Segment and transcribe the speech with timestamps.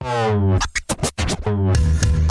[0.00, 0.62] Thank
[1.46, 2.27] you.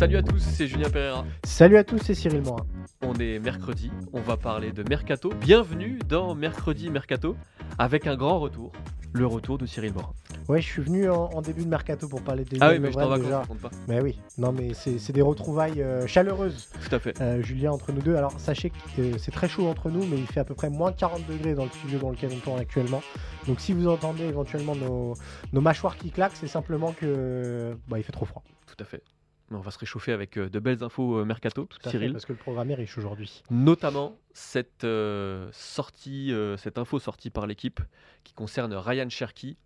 [0.00, 1.26] Salut à tous, c'est Julien Pereira.
[1.44, 2.64] Salut à tous, c'est Cyril Morin.
[3.02, 5.30] On est mercredi, on va parler de Mercato.
[5.42, 7.36] Bienvenue dans Mercredi Mercato
[7.78, 8.72] avec un grand retour,
[9.12, 10.14] le retour de Cyril Morin.
[10.48, 12.90] Ouais, je suis venu en, en début de mercato pour parler des Ah oui, mais
[12.90, 13.42] je t'en déjà.
[13.46, 13.70] compte pas.
[13.88, 17.20] Mais oui, non mais c'est c'est des retrouvailles euh, chaleureuses, Tout à fait.
[17.20, 18.16] euh, Julien, entre nous deux.
[18.16, 20.92] Alors sachez que c'est très chaud entre nous, mais il fait à peu près moins
[20.92, 23.02] 40 degrés dans le studio dans lequel on tourne actuellement.
[23.46, 25.14] Donc si vous entendez éventuellement nos,
[25.52, 28.42] nos mâchoires qui claquent, c'est simplement que bah, il fait trop froid.
[28.66, 29.02] Tout à fait.
[29.50, 31.90] Mais on va se réchauffer avec euh, de belles infos euh, Mercato, Tout à fait,
[31.90, 32.12] Cyril.
[32.12, 33.42] parce que le programme est riche aujourd'hui.
[33.50, 37.80] Notamment cette euh, sortie, euh, cette info sortie par l'équipe
[38.22, 39.56] qui concerne Ryan Cherky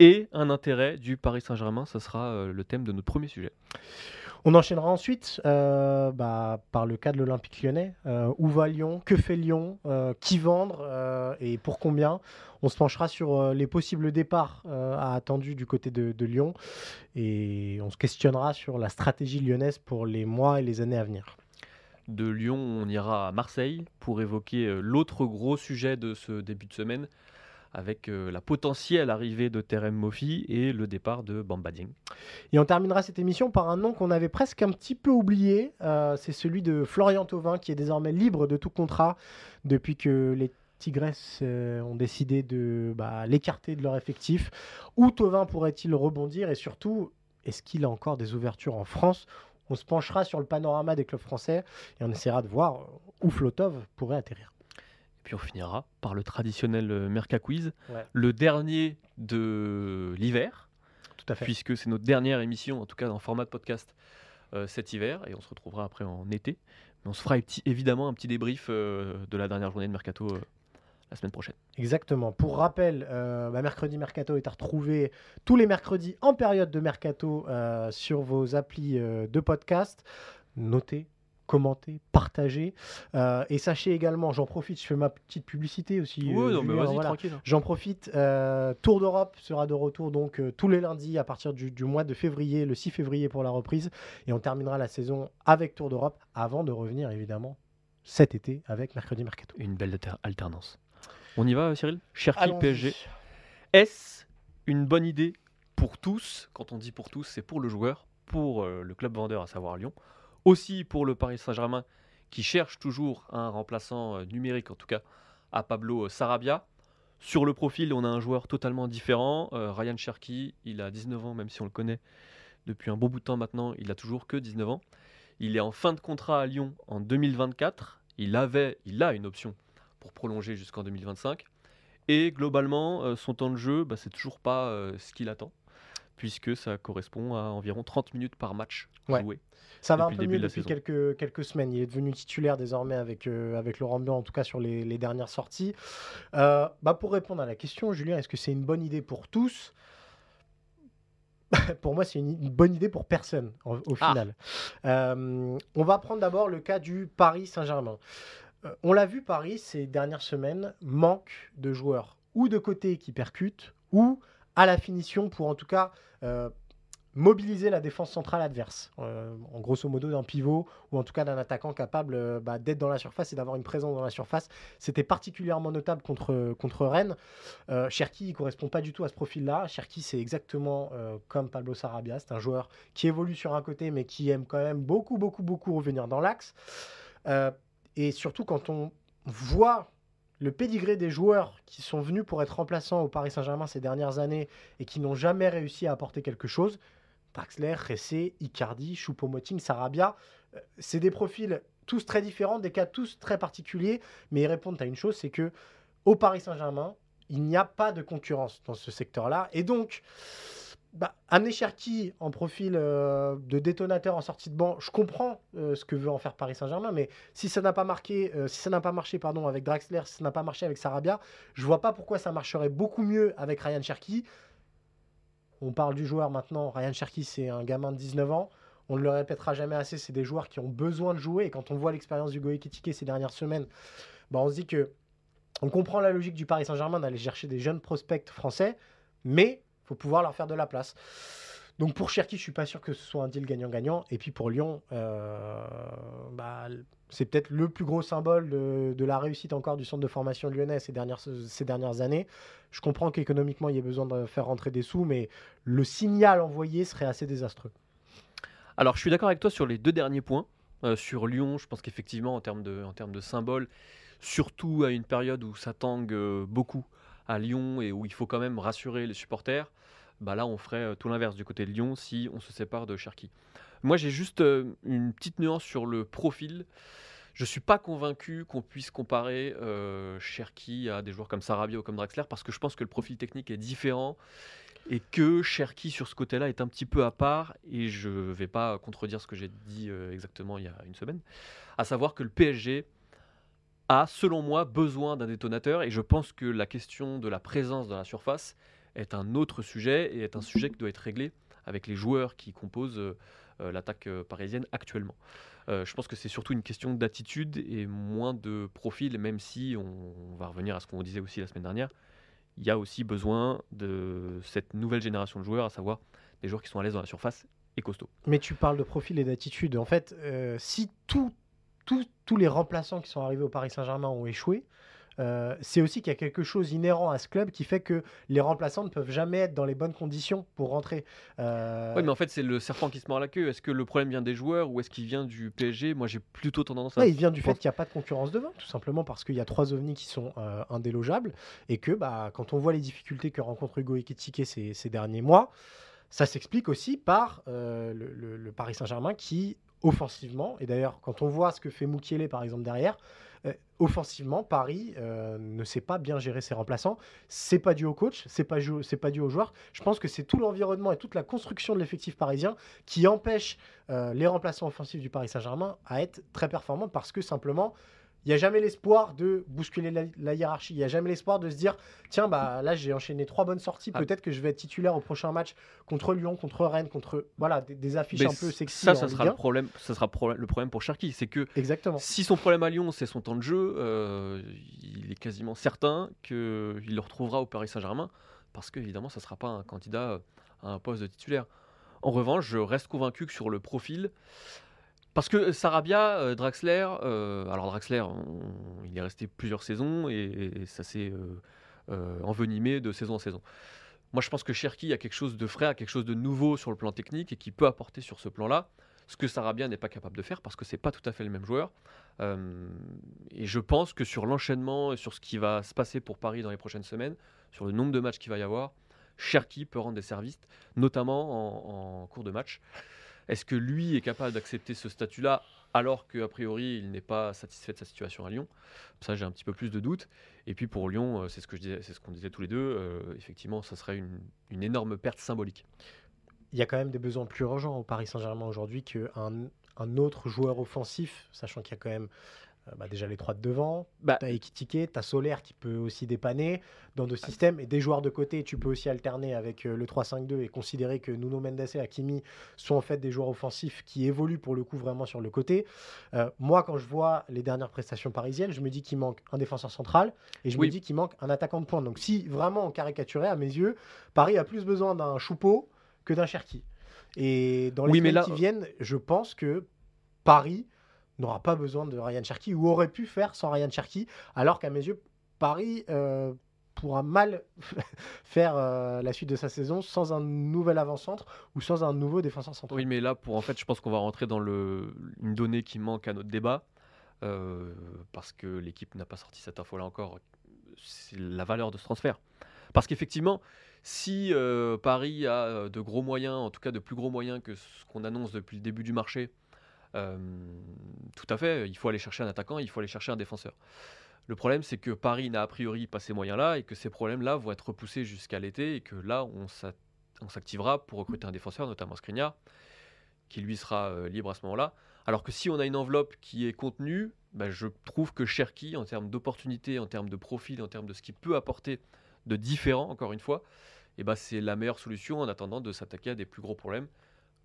[0.00, 1.86] et un intérêt du Paris Saint-Germain.
[1.86, 3.52] Ça sera euh, le thème de notre premier sujet.
[4.44, 7.94] On enchaînera ensuite euh, bah, par le cas de l'Olympique lyonnais.
[8.06, 9.02] Euh, où va Lyon?
[9.04, 9.78] Que fait Lyon?
[9.86, 11.36] Euh, Qui vendre?
[11.40, 12.20] Et pour combien?
[12.62, 16.54] On se penchera sur les possibles départs à attendus du côté de, Lyon.
[17.14, 21.04] Et on se questionnera sur la stratégie lyonnaise pour les mois et les années à
[21.04, 21.36] venir.
[22.08, 26.72] De Lyon, on ira à Marseille pour évoquer l'autre gros sujet de ce début de
[26.72, 27.06] semaine
[27.72, 31.88] avec euh, la potentielle arrivée de Terem Moffi et le départ de Bamba Dieng.
[32.52, 35.72] Et on terminera cette émission par un nom qu'on avait presque un petit peu oublié.
[35.82, 39.16] Euh, c'est celui de Florian Thauvin, qui est désormais libre de tout contrat
[39.64, 44.50] depuis que les Tigresses euh, ont décidé de bah, l'écarter de leur effectif.
[44.96, 47.12] Où Thauvin pourrait-il rebondir Et surtout,
[47.44, 49.26] est-ce qu'il a encore des ouvertures en France?
[49.70, 51.64] On se penchera sur le panorama des clubs français
[52.00, 52.86] et on essaiera de voir
[53.20, 54.52] où Flotov pourrait atterrir.
[55.28, 58.06] Puis on finira par le traditionnel euh, Merca Quiz, Ouais.
[58.14, 60.70] le dernier de l'hiver,
[61.18, 61.44] Tout à fait.
[61.44, 63.94] puisque c'est notre dernière émission, en tout cas en format de podcast
[64.54, 66.56] euh, cet hiver, et on se retrouvera après en été.
[67.04, 67.36] Mais on se fera
[67.66, 70.40] évidemment un petit débrief euh, de la dernière journée de Mercato euh,
[71.10, 71.54] la semaine prochaine.
[71.76, 72.32] Exactement.
[72.32, 75.12] Pour rappel, euh, bah, Mercredi Mercato est à retrouver
[75.44, 80.02] tous les mercredis en période de Mercato euh, sur vos applis euh, de podcast.
[80.56, 81.06] Notez,
[81.48, 82.74] commentez, partagez.
[83.16, 86.20] Euh, et sachez également, j'en profite, je fais ma petite publicité aussi.
[86.30, 87.08] euh, non, mais Julien, vas-y, voilà.
[87.08, 87.32] tranquille.
[87.42, 88.10] J'en profite.
[88.14, 91.82] euh, Tour d'Europe sera de retour donc euh, tous les lundis à partir du, du
[91.84, 93.90] mois de février, le 6 février pour la reprise.
[94.28, 97.56] Et on terminera la saison avec Tour d'Europe avant de revenir évidemment
[98.04, 99.56] cet été avec Mercredi Mercato.
[99.58, 100.78] Une belle alter- alternance.
[101.36, 101.98] On y va, Cyril?
[102.14, 102.52] Cherki.
[102.60, 102.94] PSG.
[103.72, 104.24] Est-ce
[104.66, 105.32] une bonne idée
[105.76, 106.50] pour tous?
[106.52, 109.46] Quand on dit pour tous, c'est pour le joueur, pour euh, le club vendeur, à
[109.46, 109.92] savoir Lyon,
[110.48, 111.84] aussi pour le Paris Saint-Germain
[112.30, 115.02] qui cherche toujours un remplaçant euh, numérique, en tout cas
[115.52, 116.66] à Pablo euh, Sarabia.
[117.20, 119.50] Sur le profil, on a un joueur totalement différent.
[119.52, 122.00] Euh, Ryan Cherky, il a 19 ans, même si on le connaît
[122.66, 124.80] depuis un bon bout de temps maintenant, il a toujours que 19 ans.
[125.38, 128.00] Il est en fin de contrat à Lyon en 2024.
[128.16, 129.54] Il avait, il a une option
[130.00, 131.44] pour prolonger jusqu'en 2025.
[132.08, 135.52] Et globalement, son temps de jeu, bah, c'est toujours pas ce qu'il attend,
[136.16, 139.22] puisque ça correspond à environ 30 minutes par match Ouais.
[139.22, 139.38] joué.
[139.80, 141.72] Ça va un peu mieux de depuis quelques, quelques semaines.
[141.72, 144.82] Il est devenu titulaire désormais avec, euh, avec Laurent Blanc, en tout cas sur les,
[144.84, 145.72] les dernières sorties.
[146.34, 149.28] Euh, bah pour répondre à la question, Julien, est-ce que c'est une bonne idée pour
[149.28, 149.72] tous?
[151.80, 154.08] Pour moi, c'est une, une bonne idée pour personne, au Ah.
[154.10, 154.34] final.
[154.84, 157.96] Euh, on va prendre d'abord le cas du Paris Saint-Germain.
[158.82, 163.72] On l'a vu, Paris, ces dernières semaines, manque de joueurs ou de côté qui percutent,
[163.92, 164.20] ou
[164.56, 165.92] à la finition pour en tout cas
[167.18, 168.92] mobiliser la défense centrale adverse.
[169.00, 172.58] Euh, en grosso modo d'un pivot ou en tout cas d'un attaquant capable euh, bah,
[172.58, 174.48] d'être dans la surface et d'avoir une présence dans la surface.
[174.78, 177.16] C'était particulièrement notable contre, contre Rennes.
[177.70, 179.66] Euh, Cherki ne correspond pas du tout à ce profil-là.
[179.66, 182.20] Cherki, c'est exactement euh, comme Pablo Sarabia.
[182.20, 185.42] C'est un joueur qui évolue sur un côté mais qui aime quand même beaucoup, beaucoup,
[185.42, 186.54] beaucoup revenir dans l'axe.
[187.96, 188.90] Et surtout quand on
[189.26, 189.90] voit
[190.38, 194.18] le pédigré des joueurs qui sont venus pour être remplaçants au Paris Saint-Germain ces dernières
[194.18, 194.48] années
[194.78, 196.78] et qui n'ont jamais réussi à apporter quelque chose,
[197.34, 200.16] Draxler, Ressé, Icardi, Choupo-Moting, Sarabia,
[200.54, 204.80] euh, c'est des profils tous très différents, des cas tous très particuliers, mais ils répondent
[204.80, 205.52] à une chose, c'est que
[206.04, 206.94] au Paris Saint-Germain,
[207.30, 210.02] il n'y a pas de concurrence dans ce secteur-là, et donc
[210.94, 215.74] bah, amener Cherki en profil euh, de détonateur en sortie de banc, je comprends euh,
[215.74, 218.70] ce que veut en faire Paris Saint-Germain, mais si ça n'a pas marqué, si ça
[218.70, 221.20] n'a pas marché pardon avec Draxler, si ça n'a pas marché avec Sarabia,
[221.54, 224.24] je vois pas pourquoi ça marcherait beaucoup mieux avec Ryan Cherki.
[225.60, 226.70] On parle du joueur maintenant.
[226.70, 228.50] Ryan Cherki, c'est un gamin de 19 ans.
[228.88, 229.98] On ne le répétera jamais assez.
[229.98, 231.44] C'est des joueurs qui ont besoin de jouer.
[231.44, 233.66] Et quand on voit l'expérience du Ekitike ces dernières semaines,
[234.30, 234.90] bah, on se dit que
[235.60, 238.78] on comprend la logique du Paris Saint-Germain d'aller chercher des jeunes prospects français,
[239.24, 240.94] mais faut pouvoir leur faire de la place.
[241.78, 244.04] Donc pour Cherki, je suis pas sûr que ce soit un deal gagnant-gagnant.
[244.10, 245.64] Et puis pour Lyon, euh,
[246.32, 246.68] bah,
[247.08, 250.80] c'est peut-être le plus gros symbole de, la réussite encore du centre de formation lyonnais
[250.80, 252.26] ces dernières, ces dernières années.
[252.72, 255.28] Je comprends qu'économiquement, il y ait besoin de faire rentrer des sous, mais
[255.64, 257.70] le signal envoyé serait assez désastreux.
[258.76, 260.46] Alors je suis d'accord avec toi sur les deux derniers points.
[260.84, 263.68] Euh, sur Lyon, je pense qu'effectivement, en termes de, en termes de symbole,
[264.20, 266.84] surtout à une période où ça tangue euh, beaucoup
[267.26, 269.70] à Lyon et où il faut quand même rassurer les supporters,
[270.20, 272.86] bah là on ferait euh, tout l'inverse du côté de Lyon si on se sépare
[272.86, 273.30] de Cherki.
[273.82, 276.66] Moi j'ai juste euh, une petite nuance sur le profil.
[277.34, 281.78] Je ne suis pas convaincu qu'on puisse comparer euh, Cherki à des joueurs comme Sarabia
[281.78, 284.16] ou comme Draxler parce que je pense que le profil technique est différent
[284.90, 288.32] et que Cherki sur ce côté-là est un petit peu à part et je ne
[288.32, 291.20] vais pas contredire ce que j'ai dit exactement il y a une semaine,
[291.76, 292.86] à savoir que le PSG
[293.88, 295.82] a, selon moi, besoin d'un détonateur.
[295.82, 298.56] Et je pense que la question de la présence dans la surface
[298.94, 301.32] est un autre sujet et est un sujet qui doit être réglé
[301.66, 303.16] avec les joueurs qui composent euh,
[303.60, 305.14] euh, l'attaque euh, parisienne actuellement.
[305.68, 310.34] je pense que c'est surtout une question d'attitude et moins de profil, même si on,
[310.36, 311.90] va revenir à ce qu'on disait aussi la semaine dernière.
[312.56, 316.00] Il y a aussi besoin de cette nouvelle génération de joueurs, à savoir
[316.42, 317.46] des joueurs qui sont à l'aise dans la surface
[317.76, 318.08] et costauds.
[318.26, 319.76] Mais tu parles de profil et d'attitude.
[319.76, 320.16] En fait,
[320.56, 321.34] si tout
[321.84, 324.64] tous les remplaçants qui sont arrivés au Paris Saint-Germain ont échoué.
[325.18, 328.02] Euh, c'est aussi qu'il y a quelque chose inhérent à ce club qui fait que
[328.28, 331.04] les remplaçants ne peuvent jamais être dans les bonnes conditions pour rentrer.
[331.38, 333.48] Euh, oui, mais en fait, c'est le serpent qui se mord la queue.
[333.48, 336.20] Est-ce que le problème vient des joueurs ou est-ce qu'il vient du PSG Moi, j'ai
[336.20, 337.06] plutôt tendance à.
[337.06, 339.34] il vient du fait qu'il n'y a pas de concurrence devant, tout simplement parce qu'il
[339.34, 341.32] y a trois ovnis qui sont euh, indélogeables
[341.68, 345.22] et que bah, quand on voit les difficultés que rencontre Hugo Ekitike ces, ces derniers
[345.22, 345.50] mois,
[346.10, 350.56] ça s'explique aussi par le, Paris Saint-Germain qui offensivement.
[350.60, 352.98] Et d'ailleurs, quand on voit ce que fait Moukielé, par exemple, derrière, euh,
[353.78, 356.98] offensivement, Paris euh, ne sait pas bien gérer ses remplaçants.
[357.28, 359.52] C'est pas dû au coach, c'est pas, c'est pas dû aux joueurs.
[359.72, 362.56] Je pense que c'est tout l'environnement et toute la construction de l'effectif parisien
[362.86, 363.58] qui empêche
[363.90, 367.74] euh, les remplaçants offensifs du Paris Saint-Germain à être très performants parce que simplement,
[368.28, 370.74] il n'y a jamais l'espoir de bousculer la, hiérarchie.
[370.74, 371.78] Il n'y a jamais l'espoir de se dire
[372.10, 373.90] tiens, bah là, j'ai enchaîné trois bonnes sorties.
[373.94, 374.00] Ah.
[374.00, 375.54] Peut-être que je vais être titulaire au prochain match
[375.86, 377.24] contre Lyon, contre Rennes, contre.
[377.38, 378.84] Voilà, des, affiches un peu sexy.
[378.84, 381.12] Ça, ça sera, le problème, ça sera le problème pour Cherki.
[381.12, 381.96] C'est que Exactement.
[381.96, 384.42] si son problème à Lyon, c'est son temps de jeu, euh,
[384.82, 388.10] il est quasiment certain qu'il le retrouvera au Paris Saint-Germain.
[388.52, 390.20] Parce qu'évidemment, ça ne sera pas un candidat
[390.62, 391.46] à un poste de titulaire.
[392.02, 394.10] En revanche, je reste convaincu que sur le profil,
[395.18, 398.04] parce que Sarabia, euh, Draxler, euh, alors Draxler,
[398.84, 401.12] il est resté plusieurs saisons et, ça s'est
[401.90, 403.42] euh, envenimé de saison en saison.
[404.12, 406.56] Moi, je pense que Cherki a quelque chose de frais, a quelque chose de nouveau
[406.56, 408.68] sur le plan technique et qui peut apporter sur ce plan-là
[409.08, 411.24] ce que Sarabia n'est pas capable de faire parce que c'est pas tout à fait
[411.24, 411.72] le même joueur.
[412.20, 416.42] et je pense que sur l'enchaînement et sur ce qui va se passer pour Paris
[416.42, 417.16] dans les prochaines semaines,
[417.50, 418.70] sur le nombre de matchs qu'il va y avoir,
[419.16, 420.38] Cherki peut rendre des services,
[420.76, 422.60] notamment en cours de match.
[423.28, 425.42] Est-ce que lui est capable d'accepter ce statut-là
[425.74, 428.46] alors qu'a priori il n'est pas satisfait de sa situation à Lyon?
[429.00, 430.08] Ça, j'ai un petit peu plus de doutes.
[430.46, 432.56] Et puis pour Lyon, euh, c'est ce que ce qu'on disait tous les deux.
[432.56, 435.66] Euh, effectivement, ça serait une, énorme perte symbolique.
[436.52, 439.96] Il y a quand même des besoins plus urgents au Paris Saint-Germain aujourd'hui qu'un un
[439.96, 442.08] autre joueur offensif, sachant qu'il y a quand même
[442.76, 445.76] bah, déjà les trois de devant, bah, tu as Ekitike, tu as Solaire qui peut
[445.76, 446.60] aussi dépanner
[446.96, 449.86] dans deux systèmes et des joueurs de côté, tu peux aussi alterner avec euh, le
[449.86, 452.22] 3-5-2 et considérer que Nuno Mendes et Hakimi
[452.56, 455.66] sont en fait des joueurs offensifs qui évoluent pour le coup vraiment sur le côté.
[456.14, 459.38] Euh, moi, quand je vois les dernières prestations parisiennes, je me dis qu'il manque un
[459.38, 460.12] défenseur central
[460.44, 461.84] et je me dis qu'il manque un attaquant de pointe.
[461.84, 463.76] Donc si vraiment on caricaturait, à mes yeux,
[464.14, 465.68] Paris a plus besoin d'un Choupeau
[466.04, 466.64] que d'un Cherki.
[467.16, 469.66] Et dans les oui, semaines qui viennent, je pense que
[470.24, 470.66] Paris
[471.18, 474.70] n'aura pas besoin de Ryan Cherky ou aurait pu faire sans Ryan Cherky, alors qu'à
[474.70, 475.00] mes yeux,
[475.38, 476.32] Paris euh,
[476.74, 477.42] pourra mal
[478.24, 482.22] faire euh, la suite de sa saison sans un nouvel avant-centre ou sans un nouveau
[482.22, 482.76] défenseur central.
[482.76, 485.78] Oui, mais là, pour en fait, je pense qu'on va rentrer dans une donnée qui
[485.78, 486.64] manque à notre débat,
[487.22, 487.74] euh,
[488.12, 490.18] parce que l'équipe n'a pas sorti cette info-là encore.
[490.76, 492.20] C'est la valeur de ce transfert.
[492.72, 493.40] Parce qu'effectivement,
[493.82, 494.32] si
[494.82, 498.04] Paris a de gros moyens, en tout cas de plus gros moyens que ce qu'on
[498.04, 499.32] annonce depuis le début du marché,
[499.92, 503.52] tout à fait, il faut aller chercher un attaquant, il faut aller chercher un défenseur.
[504.28, 507.36] Le problème, c'est que Paris n'a a priori pas ces moyens-là et que ces problèmes-là
[507.36, 509.48] vont être repoussés jusqu'à l'été et que là, on
[510.28, 512.36] s'activera pour recruter un défenseur, notamment Skriniar,
[513.30, 514.74] qui lui sera euh, libre à ce moment-là.
[515.06, 518.76] Alors que si on a une enveloppe qui est contenue, bah, je trouve que Cherki,
[518.76, 521.80] en termes d'opportunités, en termes de profil, en termes de ce qu'il peut apporter
[522.26, 523.42] de différent, encore une fois,
[523.96, 526.88] et bah, c'est la meilleure solution en attendant de s'attaquer à des plus gros problèmes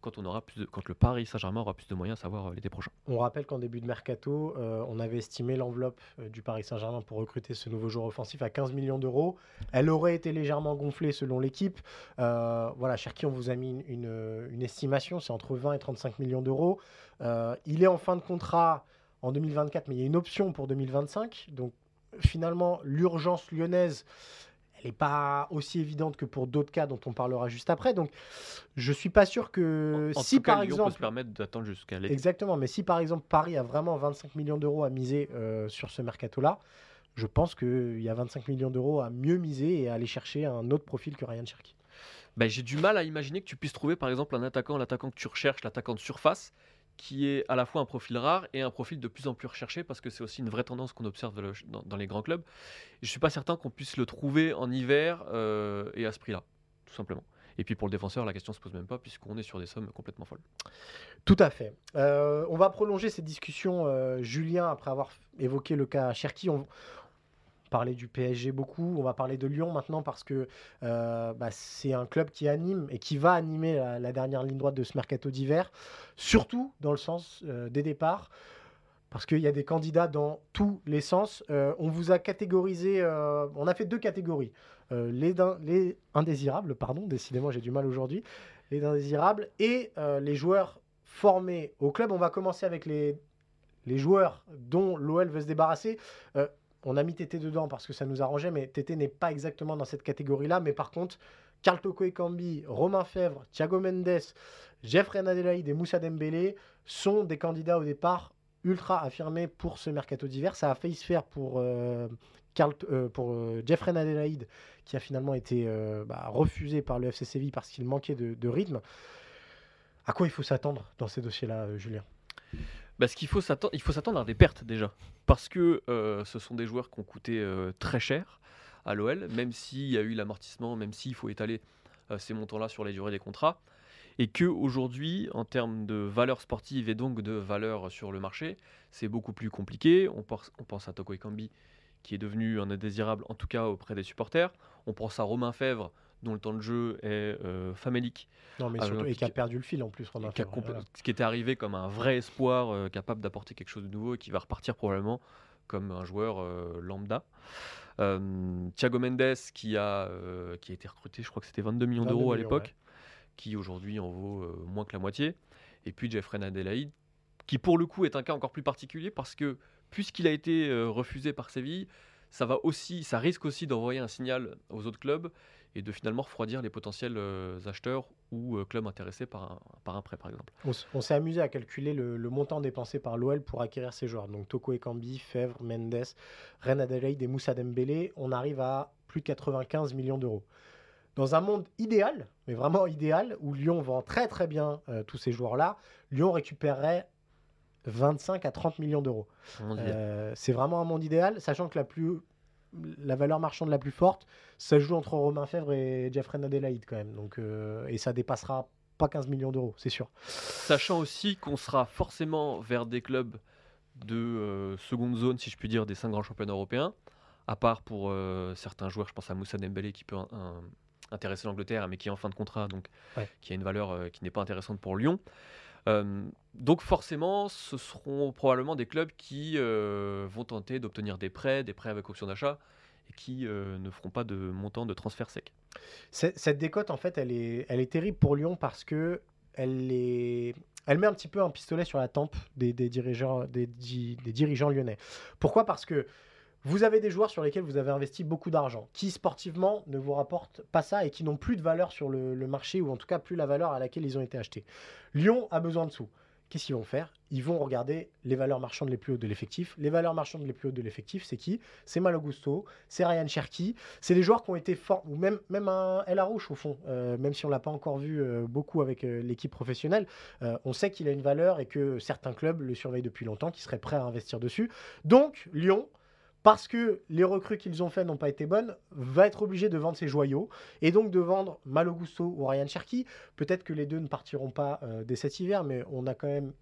[0.03, 2.91] quand, on le Paris Saint-Germain aura plus de moyens, à savoir euh, l'été prochain.
[3.07, 7.01] On rappelle qu'en début de mercato, euh, on avait estimé l'enveloppe euh, du Paris Saint-Germain
[7.01, 9.37] pour recruter ce nouveau joueur offensif à 15 millions d'euros.
[9.71, 11.79] Elle aurait été légèrement gonflée selon l'équipe.
[12.19, 16.41] Euh, voilà, Cherki, on vous a mis une, estimation, c'est entre 20 et 35 millions
[16.41, 16.79] d'euros.
[17.65, 18.85] Il est en fin de contrat
[19.21, 21.47] en 2024, mais il y a une option pour 2025.
[21.51, 21.73] Donc
[22.19, 24.05] finalement, l'urgence lyonnaise,
[24.83, 27.93] elle n'est pas aussi évidente que pour d'autres cas dont on parlera juste après.
[27.93, 28.11] Donc
[28.75, 31.29] je suis pas sûr que En si tout cas, par Lyon peut exemple se permettre
[31.31, 32.13] d'attendre jusqu'à l'été.
[32.13, 35.89] Exactement, mais si par exemple Paris a vraiment 25 millions d'euros à miser euh, sur
[35.89, 36.59] ce mercato-là,
[37.15, 40.45] je pense qu'il y a 25 millions d'euros à mieux miser et à aller chercher
[40.45, 41.75] un autre profil que Ryan Cherky.
[42.35, 45.11] Bah, j'ai du mal à imaginer que tu puisses trouver par exemple un attaquant, l'attaquant
[45.11, 46.51] que tu recherches, l'attaquant de surface,
[46.97, 49.47] qui est à la fois un profil rare et un profil de plus en plus
[49.47, 51.33] recherché parce que c'est aussi une vraie tendance qu'on observe
[51.65, 52.41] dans, les grands clubs.
[53.01, 56.43] Je suis pas certain qu'on puisse le trouver en hiver euh, et à ce prix-là,
[56.85, 57.23] tout simplement.
[57.57, 59.65] Et puis pour le défenseur, la question se pose même pas puisqu'on est sur des
[59.65, 60.41] sommes complètement folles.
[61.25, 61.75] Tout à fait.
[61.95, 66.49] Euh, on va prolonger cette discussion, euh, Julien, après avoir évoqué le cas Cherki.
[66.49, 66.67] On
[67.73, 70.47] parlait du PSG beaucoup, on va parler de Lyon maintenant parce que
[70.83, 74.75] euh, bah, c'est un club qui anime et qui va animer la, dernière ligne droite
[74.75, 75.71] de ce mercato d'hiver,
[76.15, 78.29] surtout dans le sens euh, des départs.
[79.09, 81.43] Parce qu'il y a des candidats dans tous les sens.
[81.49, 84.51] Euh, on vous a catégorisé, on a fait deux catégories.
[84.91, 85.33] Les,
[86.13, 88.21] indésirables, pardon, décidément j'ai du mal aujourd'hui,
[88.69, 92.11] les indésirables et les joueurs formés au club.
[92.11, 93.17] On va commencer avec les
[93.87, 95.97] joueurs dont l'OL veut se débarrasser.
[96.85, 99.75] On a mis Tété dedans parce que ça nous arrangeait, mais Tété n'est pas exactement
[99.77, 100.59] dans cette catégorie-là.
[100.59, 101.17] Mais par contre,
[101.61, 104.21] Karl Toko Ekambi, Romain Fèvre, Thiago Mendes,
[104.83, 110.27] Jeffrey Adelaide et Moussa Dembélé sont des candidats au départ ultra affirmés pour ce mercato
[110.27, 110.55] d'hiver.
[110.55, 112.07] Ça a failli se faire pour, euh,
[112.59, 114.47] euh, euh, Jeffrey Adelaide,
[114.85, 115.65] qui a finalement été
[116.05, 118.81] bah, refusé par le FC Séville parce qu'il manquait de, rythme.
[120.05, 122.03] À quoi il faut s'attendre dans ces dossiers-là, Julien?
[122.99, 124.93] Bah, ce qu'il faut s'attendre, il faut s'attendre à des pertes déjà,
[125.25, 128.39] parce que euh, ce sont des joueurs qui ont coûté euh, très cher
[128.85, 131.61] à l'OL, même s'il y a eu l'amortissement, même s'il faut étaler
[132.11, 133.59] euh, ces montants-là sur les durées des contrats,
[134.19, 138.57] et que aujourd'hui, en termes de valeur sportive et donc de valeur sur le marché,
[138.91, 140.07] c'est beaucoup plus compliqué.
[140.07, 141.49] On pense, on pense à Toko Ekambi,
[142.03, 144.51] qui est devenu un indésirable, en tout cas auprès des supporters.
[144.85, 145.91] On pense à Romain Fèvre,
[146.23, 148.27] dont le temps de jeu est euh, famélique,
[148.59, 150.81] Non, mais Ah, surtout, et qui a perdu le fil en plus, qui, a voilà.
[151.03, 154.17] qui était arrivé comme un vrai espoir euh, capable d'apporter quelque chose de nouveau et
[154.17, 155.21] qui va repartir probablement
[155.67, 157.23] comme un joueur euh, lambda.
[157.97, 160.09] Thiago Mendes qui a,
[160.61, 162.93] qui a été recruté, je crois que c'était 22 millions 22 d'euros à l'époque, ouais.
[163.37, 165.35] qui aujourd'hui en vaut moins que la moitié.
[165.85, 166.89] Et puis Jeffrey Adelaide,
[167.45, 169.57] qui pour le coup est un cas encore plus particulier parce que
[169.91, 171.87] puisqu'il a été refusé par Séville,
[172.31, 175.29] ça va aussi, ça risque aussi d'envoyer un signal aux autres clubs
[175.75, 179.95] et de finalement refroidir les potentiels euh, acheteurs ou euh, clubs intéressés par un, par
[179.95, 180.53] un prêt par exemple.
[180.93, 184.27] On, s'est amusé à calculer le, le montant dépensé par l'OL pour acquérir ces joueurs.
[184.27, 186.05] Donc Toko Ekambi, Fèvre, Mendes,
[186.61, 188.11] Ren Adelaide et Moussa Dembélé.
[188.15, 190.43] On arrive à plus de 95 millions d'euros.
[191.15, 195.17] Dans un monde idéal, mais vraiment idéal, où Lyon vend très très bien euh, tous
[195.17, 195.77] ces joueurs-là,
[196.11, 197.07] Lyon récupérerait
[197.85, 199.27] 25 à 30 millions d'euros.
[199.61, 202.19] Euh, c'est vraiment un monde idéal, sachant que la, plus,
[202.97, 204.25] la valeur marchande la plus forte,
[204.57, 207.13] ça joue entre Romain Fèvre et Jeffrey Adelaide quand même.
[207.13, 210.09] Donc, euh, et ça dépassera pas 15 millions d'euros, c'est sûr.
[210.27, 213.37] Sachant aussi qu'on sera forcément vers des clubs
[214.05, 216.93] de euh, seconde zone, si je puis dire, des cinq grands championnats européens,
[217.47, 220.61] à part pour euh, certains joueurs, je pense à Moussa Dembélé qui peut un- un-
[221.11, 222.87] intéresser l'Angleterre, mais qui est en fin de contrat, donc
[223.17, 223.29] Ouais.
[223.41, 225.19] qui a une valeur qui n'est pas intéressante pour Lyon.
[225.87, 226.23] Euh,
[226.53, 231.73] donc forcément, ce seront probablement des clubs qui euh, vont tenter d'obtenir des prêts, des
[231.73, 232.59] prêts avec option d'achat,
[233.09, 235.51] et qui euh, ne feront pas de montant de transfert sec.
[236.11, 239.21] Cette décote, en fait, elle est, terrible pour Lyon parce que
[239.55, 243.49] elle, met un petit peu un pistolet sur la tempe des dirigeants
[244.69, 244.97] lyonnais.
[245.39, 245.65] Pourquoi?
[245.65, 246.05] Parce que
[246.65, 250.13] vous avez des joueurs sur lesquels vous avez investi beaucoup d'argent, qui sportivement ne vous
[250.13, 253.07] rapportent pas ça et qui n'ont plus de valeur sur le, marché, ou en tout
[253.07, 254.63] cas plus la valeur à laquelle ils ont été achetés.
[255.13, 256.07] Lyon a besoin de sous.
[256.49, 257.11] Qu'est-ce qu'ils vont faire?
[257.31, 259.75] Ils vont regarder les valeurs marchandes les plus hautes de l'effectif.
[259.79, 261.59] Les valeurs marchandes les plus hautes de l'effectif, c'est qui?
[261.85, 265.39] C'est Malo Gusto, c'est Ryan Cherky, c'est des joueurs qui ont été forts, ou même,
[265.67, 268.81] un El Arouche au fond, euh, même si on l'a pas encore vu euh, beaucoup
[268.81, 270.05] avec euh, l'équipe professionnelle,
[270.63, 273.61] on sait qu'il a une valeur et que certains clubs le surveillent depuis longtemps, qui
[273.61, 274.69] seraient prêts à investir dessus.
[275.05, 275.87] Donc, Lyon
[276.43, 279.77] parce que les recrues qu'ils ont faites n'ont pas été bonnes, va être obligé de
[279.77, 280.49] vendre ses joyaux
[280.81, 283.05] et donc de vendre Malo Gusto ou Ryan Cherky.
[283.37, 286.27] Peut-être que les deux ne partiront pas euh, dès cet hiver, mais on a quand
[286.27, 286.53] même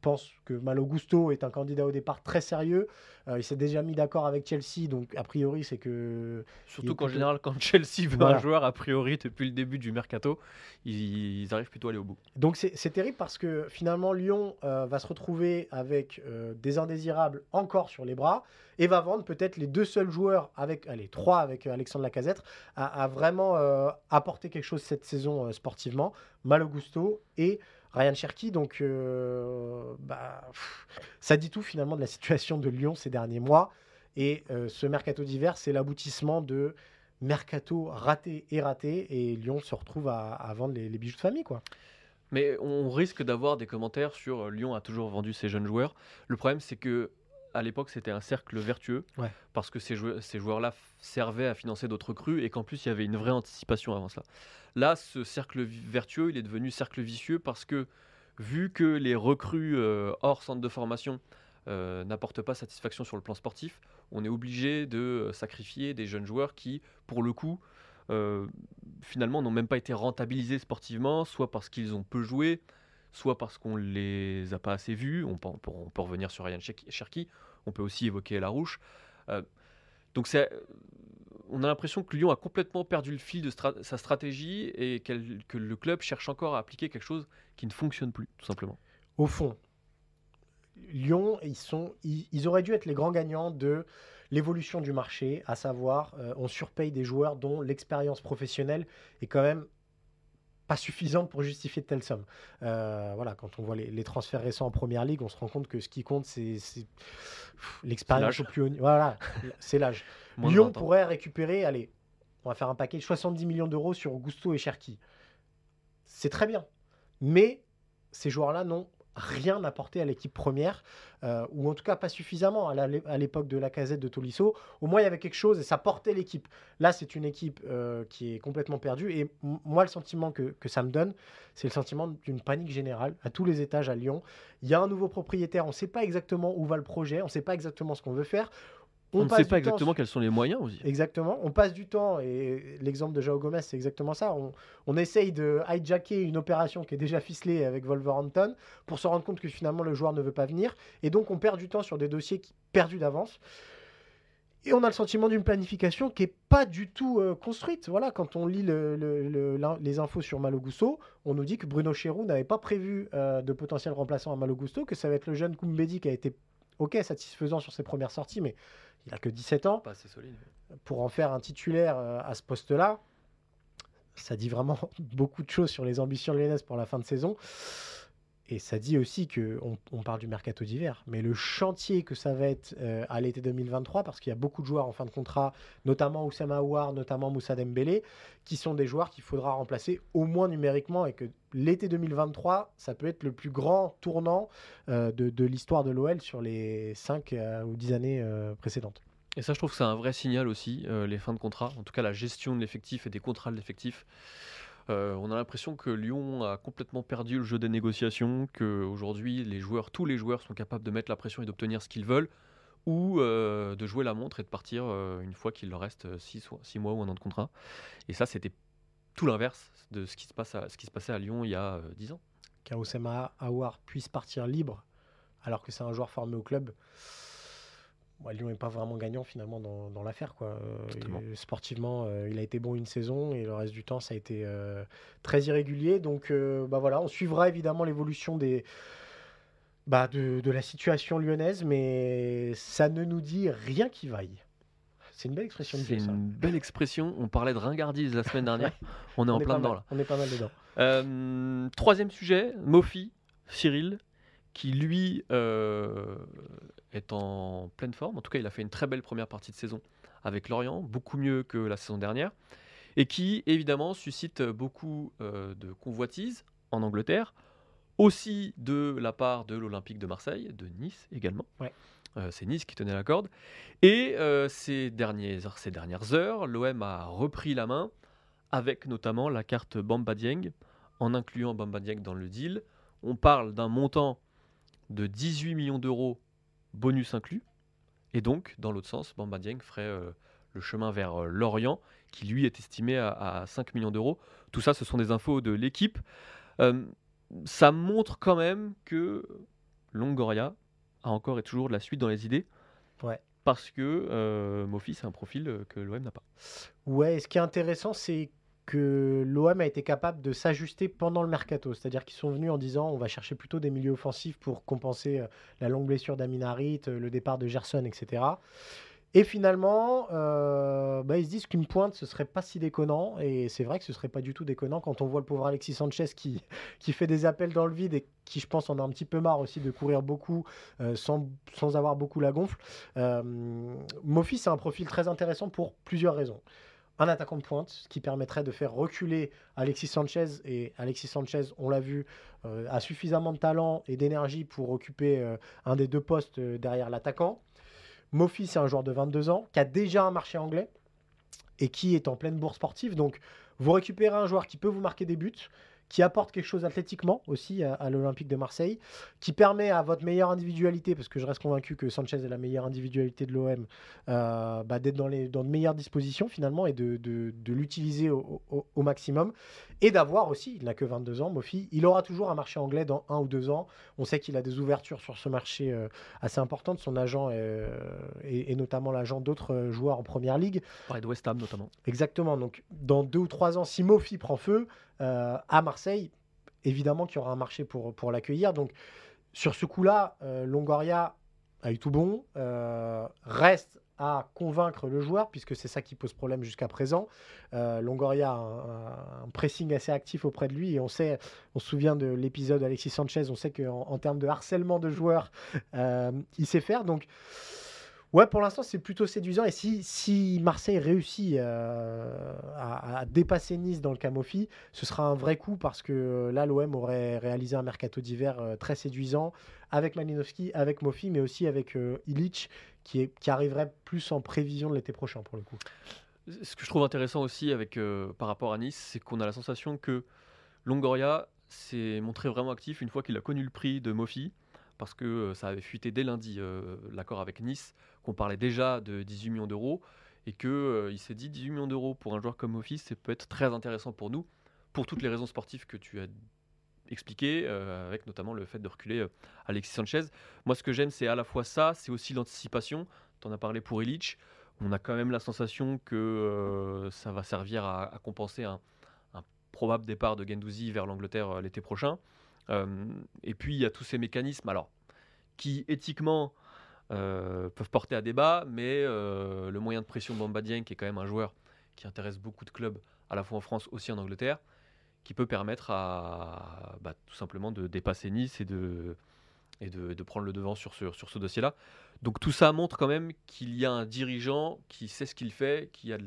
[0.00, 2.88] pense que Malo Gusto est un candidat au départ très sérieux.
[3.28, 6.44] Euh, il s'est déjà mis d'accord avec Chelsea, donc a priori c'est que.
[6.66, 10.38] Surtout qu'en général, quand Chelsea veut un joueur, a priori depuis le début du mercato,
[10.84, 12.16] ils, arrivent plutôt à aller au bout.
[12.36, 17.42] Donc c'est terrible parce que finalement Lyon euh, va se retrouver avec euh, des indésirables
[17.52, 18.42] encore sur les bras
[18.78, 22.42] et va vendre peut-être les deux seuls joueurs avec, allez trois avec Alexandre Lacazette
[22.76, 23.56] à, à vraiment
[24.08, 26.14] apporter quelque chose cette saison sportivement.
[26.44, 27.60] Malo Gusto et
[27.92, 28.50] Ryan Cherky.
[28.50, 30.42] Donc, euh, bah,
[31.20, 33.72] ça dit tout finalement de la situation de Lyon ces derniers mois.
[34.16, 36.74] Et euh, ce mercato d'hiver, c'est l'aboutissement de
[37.20, 39.06] mercato raté et raté.
[39.10, 41.62] Et Lyon se retrouve à, vendre les, bijoux de famille, quoi.
[42.32, 45.94] Mais on risque d'avoir des commentaires sur euh, Lyon a toujours vendu ses jeunes joueurs.
[46.28, 47.10] Le problème, c'est que
[47.54, 49.04] à l'époque, c'était un cercle vertueux
[49.52, 52.92] parce que ces, ces joueurs-là servaient à financer d'autres crues et qu'en plus, il y
[52.92, 54.22] avait une vraie anticipation avant ça.
[54.76, 57.86] Là, ce cercle vertueux, il est devenu cercle vicieux parce que
[58.38, 61.20] vu que les recrues euh, hors centre de formation
[61.68, 63.80] euh, n'apportent pas satisfaction sur le plan sportif,
[64.12, 67.60] on est obligé de euh, sacrifier des jeunes joueurs qui, pour le coup,
[69.02, 72.60] finalement n'ont même pas été rentabilisés sportivement, soit parce qu'ils ont peu joué,
[73.12, 75.24] soit parce qu'on les a pas assez vus.
[75.24, 77.28] On peut, revenir sur Ryan Cherky,
[77.66, 78.80] on peut aussi évoquer Larouche.
[80.14, 80.48] donc c'est
[81.52, 85.58] on a l'impression que Lyon a complètement perdu le fil de sa stratégie et que
[85.58, 87.26] le club cherche encore à appliquer quelque chose
[87.56, 88.78] qui ne fonctionne plus, tout simplement.
[89.18, 89.56] Au fond,
[90.88, 93.84] Lyon, ils, sont, ils, auraient dû être les grands gagnants de
[94.30, 98.86] l'évolution du marché, à savoir, euh, on surpaye des joueurs dont l'expérience professionnelle
[99.22, 99.66] est quand même
[100.70, 102.24] pas suffisante pour justifier de telles sommes.
[102.62, 105.66] Euh, voilà, quand on voit les, transferts récents en première ligue, on se rend compte
[105.66, 106.58] que ce qui compte, c'est
[107.82, 108.82] l'expérience au plus haut niveau.
[108.82, 109.18] Voilà,
[109.58, 110.04] c'est l'âge.
[110.38, 111.90] Lyon pourrait récupérer, allez,
[112.44, 115.00] on va faire un paquet 70 millions d'euros sur Gusto et Cherki.
[116.04, 116.64] C'est très bien.
[117.20, 117.64] Mais
[118.12, 118.86] ces joueurs-là n'ont
[119.16, 120.82] rien apporté à l'équipe première,
[121.24, 124.54] euh, ou en tout cas pas suffisamment à l'époque de la casette de Tolisso.
[124.80, 126.48] Au moins, il y avait quelque chose et ça portait l'équipe.
[126.78, 129.12] Là, c'est une équipe euh, qui est complètement perdue.
[129.12, 131.12] Et moi, le sentiment que, que ça me donne,
[131.54, 134.22] c'est le sentiment d'une panique générale à tous les étages à Lyon.
[134.62, 137.20] Il y a un nouveau propriétaire, on ne sait pas exactement où va le projet,
[137.20, 138.50] on ne sait pas exactement ce qu'on veut faire.
[139.12, 140.80] On, ne sait pas exactement quels sont les moyens aussi.
[140.84, 141.38] Exactement.
[141.42, 144.34] On passe du temps, et l'exemple de Jao Gomez, c'est exactement ça.
[144.86, 148.54] On, essaye de hijacker une opération qui est déjà ficelée avec Wolverhampton
[148.86, 150.74] pour se rendre compte que finalement le joueur ne veut pas venir.
[151.02, 153.40] Et donc on perd du temps sur des dossiers qui, perdus d'avance.
[154.66, 157.88] Et on a le sentiment d'une planification qui n'est pas du tout euh, construite.
[157.88, 160.62] Voilà, quand on lit les infos sur Malo
[161.24, 164.56] on nous dit que Bruno Chéroux n'avait pas prévu euh, de potentiel remplaçant à Malo
[164.86, 166.34] que ça va être le jeune Koumbedi qui a été
[166.78, 168.54] ok satisfaisant sur ses premières sorties, mais
[169.06, 169.78] il a que 17 ans.
[169.78, 170.34] Pas assez solide.
[170.84, 173.00] Pour en faire un titulaire euh, à ce poste-là,
[174.14, 177.36] ça dit vraiment beaucoup de choses sur les ambitions lyonnaises pour la fin de saison.
[178.52, 179.60] Et ça dit aussi que
[179.92, 183.40] on, parle du mercato d'hiver, mais le chantier que ça va être euh, à l'été
[183.40, 185.52] 2023, parce qu'il y a beaucoup de joueurs en fin de contrat,
[185.84, 188.02] notamment Oussama Aouar, notamment Moussa Dembélé,
[188.44, 192.96] qui sont des joueurs qu'il faudra remplacer au moins numériquement, et que l'été 2023, ça
[192.96, 194.48] peut être le plus grand tournant
[194.88, 198.24] euh, de, l'histoire de l'OL sur les 5 euh, ou 10 années
[198.60, 199.00] précédentes.
[199.36, 201.84] Et ça, je trouve que c'est un vrai signal aussi, les fins de contrat, en
[201.84, 204.04] tout cas la gestion de l'effectif et des contrats de l'effectif.
[204.88, 209.44] Euh, on a l'impression que Lyon a complètement perdu le jeu des négociations, que aujourd'hui
[209.44, 212.04] les joueurs, tous les joueurs sont capables de mettre la pression et d'obtenir ce qu'ils
[212.04, 212.28] veulent,
[212.86, 216.18] ou euh, de jouer la montre et de partir euh, une fois qu'il leur reste
[216.18, 217.50] 6 mois ou un an de contrat.
[218.08, 218.52] Et ça, c'était
[219.14, 222.20] tout l'inverse de ce qui, se passait à Lyon il y a 10 ans.
[222.64, 224.84] Qu'Aosema Aouar puisse partir libre
[225.42, 226.72] alors que c'est un joueur formé au club.
[228.32, 230.34] Lyon n'est pas vraiment gagnant finalement dans, l'affaire.
[230.34, 230.60] Quoi.
[230.62, 234.14] Euh, sportivement, euh, il a été bon une saison et le reste du temps, ça
[234.14, 234.84] a été euh,
[235.22, 235.98] très irrégulier.
[235.98, 238.64] Donc bah voilà, on suivra évidemment l'évolution des,
[239.86, 244.42] bah, de, la situation lyonnaise, mais ça ne nous dit rien qui vaille.
[245.12, 245.78] C'est une belle expression.
[245.78, 247.14] C'est une belle expression.
[247.18, 248.72] On parlait de ringardise la semaine dernière.
[249.16, 249.84] on est en plein dedans là.
[249.90, 251.70] On est pas mal dedans.
[251.76, 253.12] troisième sujet, Mofi,
[253.48, 253.98] Cyril,
[254.52, 258.18] qui lui est en pleine forme.
[258.18, 259.80] En tout cas, il a fait une très belle première partie de saison
[260.24, 262.32] avec Lorient, beaucoup mieux que la saison dernière,
[262.96, 267.34] et qui évidemment suscite beaucoup euh, de convoitises en Angleterre,
[267.98, 271.44] aussi de la part de l'Olympique de Marseille, de Nice également.
[272.16, 273.28] Euh, c'est Nice qui tenait la corde.
[273.82, 277.90] Et euh, ces, dernières, ces dernières heures, l'OM a repris la main
[278.52, 280.52] avec notamment la carte Bamba Dieng,
[280.98, 282.62] en incluant Bamba Dieng dans le deal.
[283.02, 284.18] On parle d'un montant
[284.90, 286.20] de 18 millions d'euros
[286.74, 287.42] bonus inclus,
[288.12, 290.10] Et donc, dans l'autre sens, Bamba Dieng ferait euh,
[290.52, 291.80] le chemin vers euh, Lorient,
[292.12, 294.18] qui lui est estimé à, à 5 millions d'euros.
[294.52, 295.98] Tout ça, ce sont des infos de l'équipe.
[296.60, 296.84] Euh,
[297.44, 299.26] ça montre quand même que
[299.92, 300.54] Longoria
[301.04, 302.46] a encore et toujours de la suite dans les idées.
[303.02, 303.20] Ouais.
[303.44, 306.22] Parce que Mofi, c'est un profil que l'OM n'a pas.
[306.86, 308.30] Ouais, et ce qui est intéressant, c'est
[308.66, 311.74] que l'OM a été capable de s'ajuster pendant le mercato.
[311.74, 315.18] C'est-à-dire qu'ils sont venus en disant on va chercher plutôt des milieux offensifs pour compenser
[315.18, 315.26] euh,
[315.60, 318.22] la longue blessure d'Aminarit, euh, le départ de Gerson, etc.
[319.12, 323.18] Et finalement, euh, bah, ils se disent qu'une pointe, ce serait pas si déconnant.
[323.18, 325.46] Et c'est vrai que ce serait pas du tout déconnant quand on voit le pauvre
[325.46, 326.40] Alexis Sanchez qui,
[326.78, 329.04] qui fait des appels dans le vide et qui, je pense, en a un petit
[329.04, 330.44] peu marre aussi de courir beaucoup
[330.94, 332.56] sans, sans avoir beaucoup la gonfle.
[332.96, 333.22] Euh,
[334.04, 336.40] Mofi, c'est un profil très intéressant pour plusieurs raisons.
[337.00, 340.26] Un attaquant de pointe, qui permettrait de faire reculer Alexis Sanchez.
[340.44, 342.04] Et Alexis Sanchez, on l'a vu,
[342.44, 346.58] euh, a suffisamment de talent et d'énergie pour occuper euh, un des deux postes euh,
[346.58, 347.40] derrière l'attaquant.
[348.12, 350.68] Mofi, c'est un joueur de 22 ans qui a déjà un marché anglais
[351.58, 352.94] et qui est en pleine bourse sportive.
[352.96, 353.18] Donc,
[353.58, 355.32] vous récupérez un joueur qui peut vous marquer des buts,
[355.90, 358.78] qui apporte quelque chose athlétiquement aussi à, à l'Olympique de Marseille,
[359.20, 362.38] qui permet à votre meilleure individualité, parce que je reste convaincu que Sanchez est la
[362.38, 363.66] meilleure individualité de l'OM,
[364.08, 368.08] euh, bah, d'être dans, les, dans de meilleures dispositions finalement et de, de- de l'utiliser
[368.08, 369.32] au, au- au maximum.
[369.82, 372.84] Et d'avoir aussi, il n'a que 22 ans, Mofi, il aura toujours un marché anglais
[372.84, 373.66] dans un ou deux ans.
[373.98, 375.88] On sait qu'il a des ouvertures sur ce marché euh,
[376.20, 376.78] assez importantes.
[376.78, 377.68] Son agent euh,
[378.22, 380.62] et, et notamment l'agent d'autres joueurs en première ligue.
[380.88, 381.68] Pareil de West Ham notamment.
[381.86, 382.36] Exactement.
[382.36, 384.68] Donc, dans deux ou trois ans, si Mofi prend feu
[385.00, 386.10] à Marseille,
[386.64, 388.52] évidemment qu'il y aura un marché pour, pour l'accueillir.
[388.52, 388.72] Donc,
[389.32, 391.14] sur ce coup-là, euh, Longoria
[391.62, 392.24] a eu tout bon.
[392.36, 397.06] euh, reste à convaincre le joueur, puisque c'est ça qui pose problème jusqu'à présent.
[397.52, 401.18] Euh, Longoria a un, pressing assez actif auprès de lui, et on sait,
[401.54, 404.88] on se souvient de l'épisode Alexis Sanchez, on sait qu'en en termes de harcèlement de
[404.88, 405.30] joueurs,
[405.74, 406.84] euh, il sait faire.
[406.84, 407.08] Donc,
[408.12, 409.44] Ouais, pour l'instant, c'est plutôt séduisant.
[409.44, 415.14] Et si, si Marseille réussit euh, à, dépasser Nice dans le Camofi, ce sera un
[415.14, 419.32] vrai coup parce que euh, là, l'OM aurait réalisé un mercato d'hiver euh, très séduisant
[419.70, 422.50] avec Malinowski, avec Mofi, mais aussi avec Illich
[422.82, 425.56] qui, est, qui arriverait plus en prévision de l'été prochain pour le coup.
[426.42, 427.78] Ce que je trouve intéressant aussi avec,
[428.18, 430.04] par rapport à Nice, c'est qu'on a la sensation que
[430.64, 434.32] Longoria s'est montré vraiment actif une fois qu'il a connu le prix de Mofi,
[434.80, 438.80] parce que euh, ça avait fuité dès lundi euh, l'accord avec Nice, qu'on parlait déjà
[438.80, 439.82] de 18 millions d'euros,
[440.26, 443.12] et qu'il il s'est dit 18 millions d'euros pour un joueur comme Mofi, ça peut
[443.12, 444.26] être très intéressant pour nous,
[444.72, 446.06] pour toutes les raisons sportives que tu as
[446.88, 449.08] expliquées, euh, avec notamment le fait de reculer euh,
[449.46, 450.04] Alexis Sanchez.
[450.46, 452.86] Moi, ce que j'aime, c'est à la fois ça, c'est aussi l'anticipation.
[453.20, 454.16] Tu en as parlé pour Illich.
[454.62, 458.60] On a quand même la sensation que euh, ça va servir à, compenser un,
[459.52, 461.98] probable départ de Gendouzi vers l'Angleterre euh, l'été prochain.
[462.48, 462.86] Euh,
[463.22, 464.70] et puis, il y a tous ces mécanismes, alors,
[465.36, 466.32] qui éthiquement
[466.90, 470.72] euh, peuvent porter à débat, mais euh, le moyen de pression de Bamba Dieng, qui
[470.72, 471.32] est quand même un joueur
[471.76, 472.78] qui intéresse beaucoup de clubs,
[473.10, 474.38] à la fois en France, aussi en Angleterre,
[475.04, 478.96] qui peut permettre bah, tout simplement de dépasser Nice et de,
[480.04, 481.54] prendre le devant sur ce, dossier-là.
[482.02, 485.32] Donc tout ça montre quand même qu'il y a un dirigeant qui sait ce qu'il
[485.32, 485.98] fait, qui a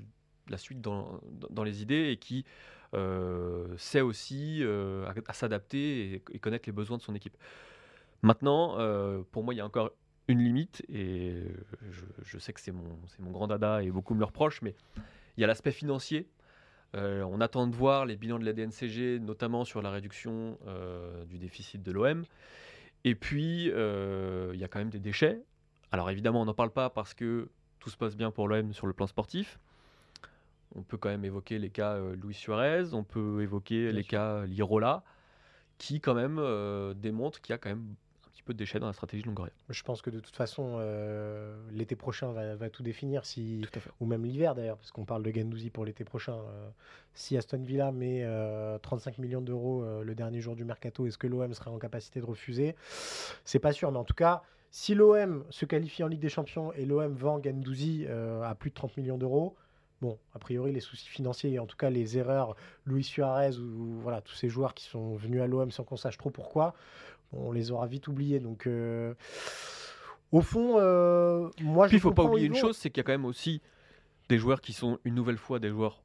[0.50, 1.20] la suite dans,
[1.64, 2.46] les idées et qui
[3.78, 7.38] sait aussi euh, à, s'adapter et, connaître les besoins de son équipe.
[8.22, 9.92] Maintenant, euh, pour moi, il y a encore
[10.28, 11.44] une limite et
[12.24, 14.76] je, sais que c'est mon, mon grand dada et beaucoup me le reprochent, mais
[15.38, 16.30] il y a l'aspect financier.
[16.96, 21.26] Euh, on attend de voir les bilans de la DNCG, notamment sur la réduction euh,
[21.26, 22.26] du déficit de l'OM.
[23.04, 25.42] Et puis, euh, il y a quand même des déchets.
[25.92, 28.88] Alors évidemment, on n'en parle pas parce que tout se passe bien pour l'OM sur
[28.88, 29.60] le plan sportif.
[30.76, 34.04] On peut quand même évoquer les cas euh, Luis Suarez, on peut évoquer Bien les
[34.04, 34.10] sûr.
[34.12, 35.04] cas Lirola,
[35.78, 38.80] qui quand même euh, démontrent qu'il y a quand même un petit peu de déchets
[38.80, 39.52] dans la stratégie de Longoria.
[39.70, 43.80] Je pense que de toute façon, euh, l'été prochain va, va tout définir, si, Tout
[44.00, 46.34] ou même l'hiver d'ailleurs, parce qu'on parle de Gendouzi pour l'été prochain.
[46.36, 46.70] euh,
[47.14, 51.18] si Aston Villa met euh, 35 millions d'euros euh, le dernier jour du mercato, est-ce
[51.20, 52.76] que l'OM serait en capacité de refuser?
[53.46, 56.74] C'est pas sûr, mais en tout cas, si l'OM se qualifie en Ligue des Champions
[56.74, 59.56] et l'OM vend Gendouzi euh, à plus de 30 millions d'euros,
[60.04, 64.00] bon, a priori, les soucis financiers, et en tout cas les erreurs, Luis Suarez ou
[64.02, 66.74] voilà, tous ces joueurs qui sont venus à l'OM sans qu'on sache trop pourquoi,
[67.32, 68.42] on les aura vite oubliés.
[68.42, 69.14] Donc, euh,
[70.34, 73.00] au fond, euh, moi, Puis je il faut pas oublier une chose, c'est qu'il y
[73.00, 73.62] a quand même aussi
[74.28, 76.04] des joueurs qui sont une nouvelle fois des joueurs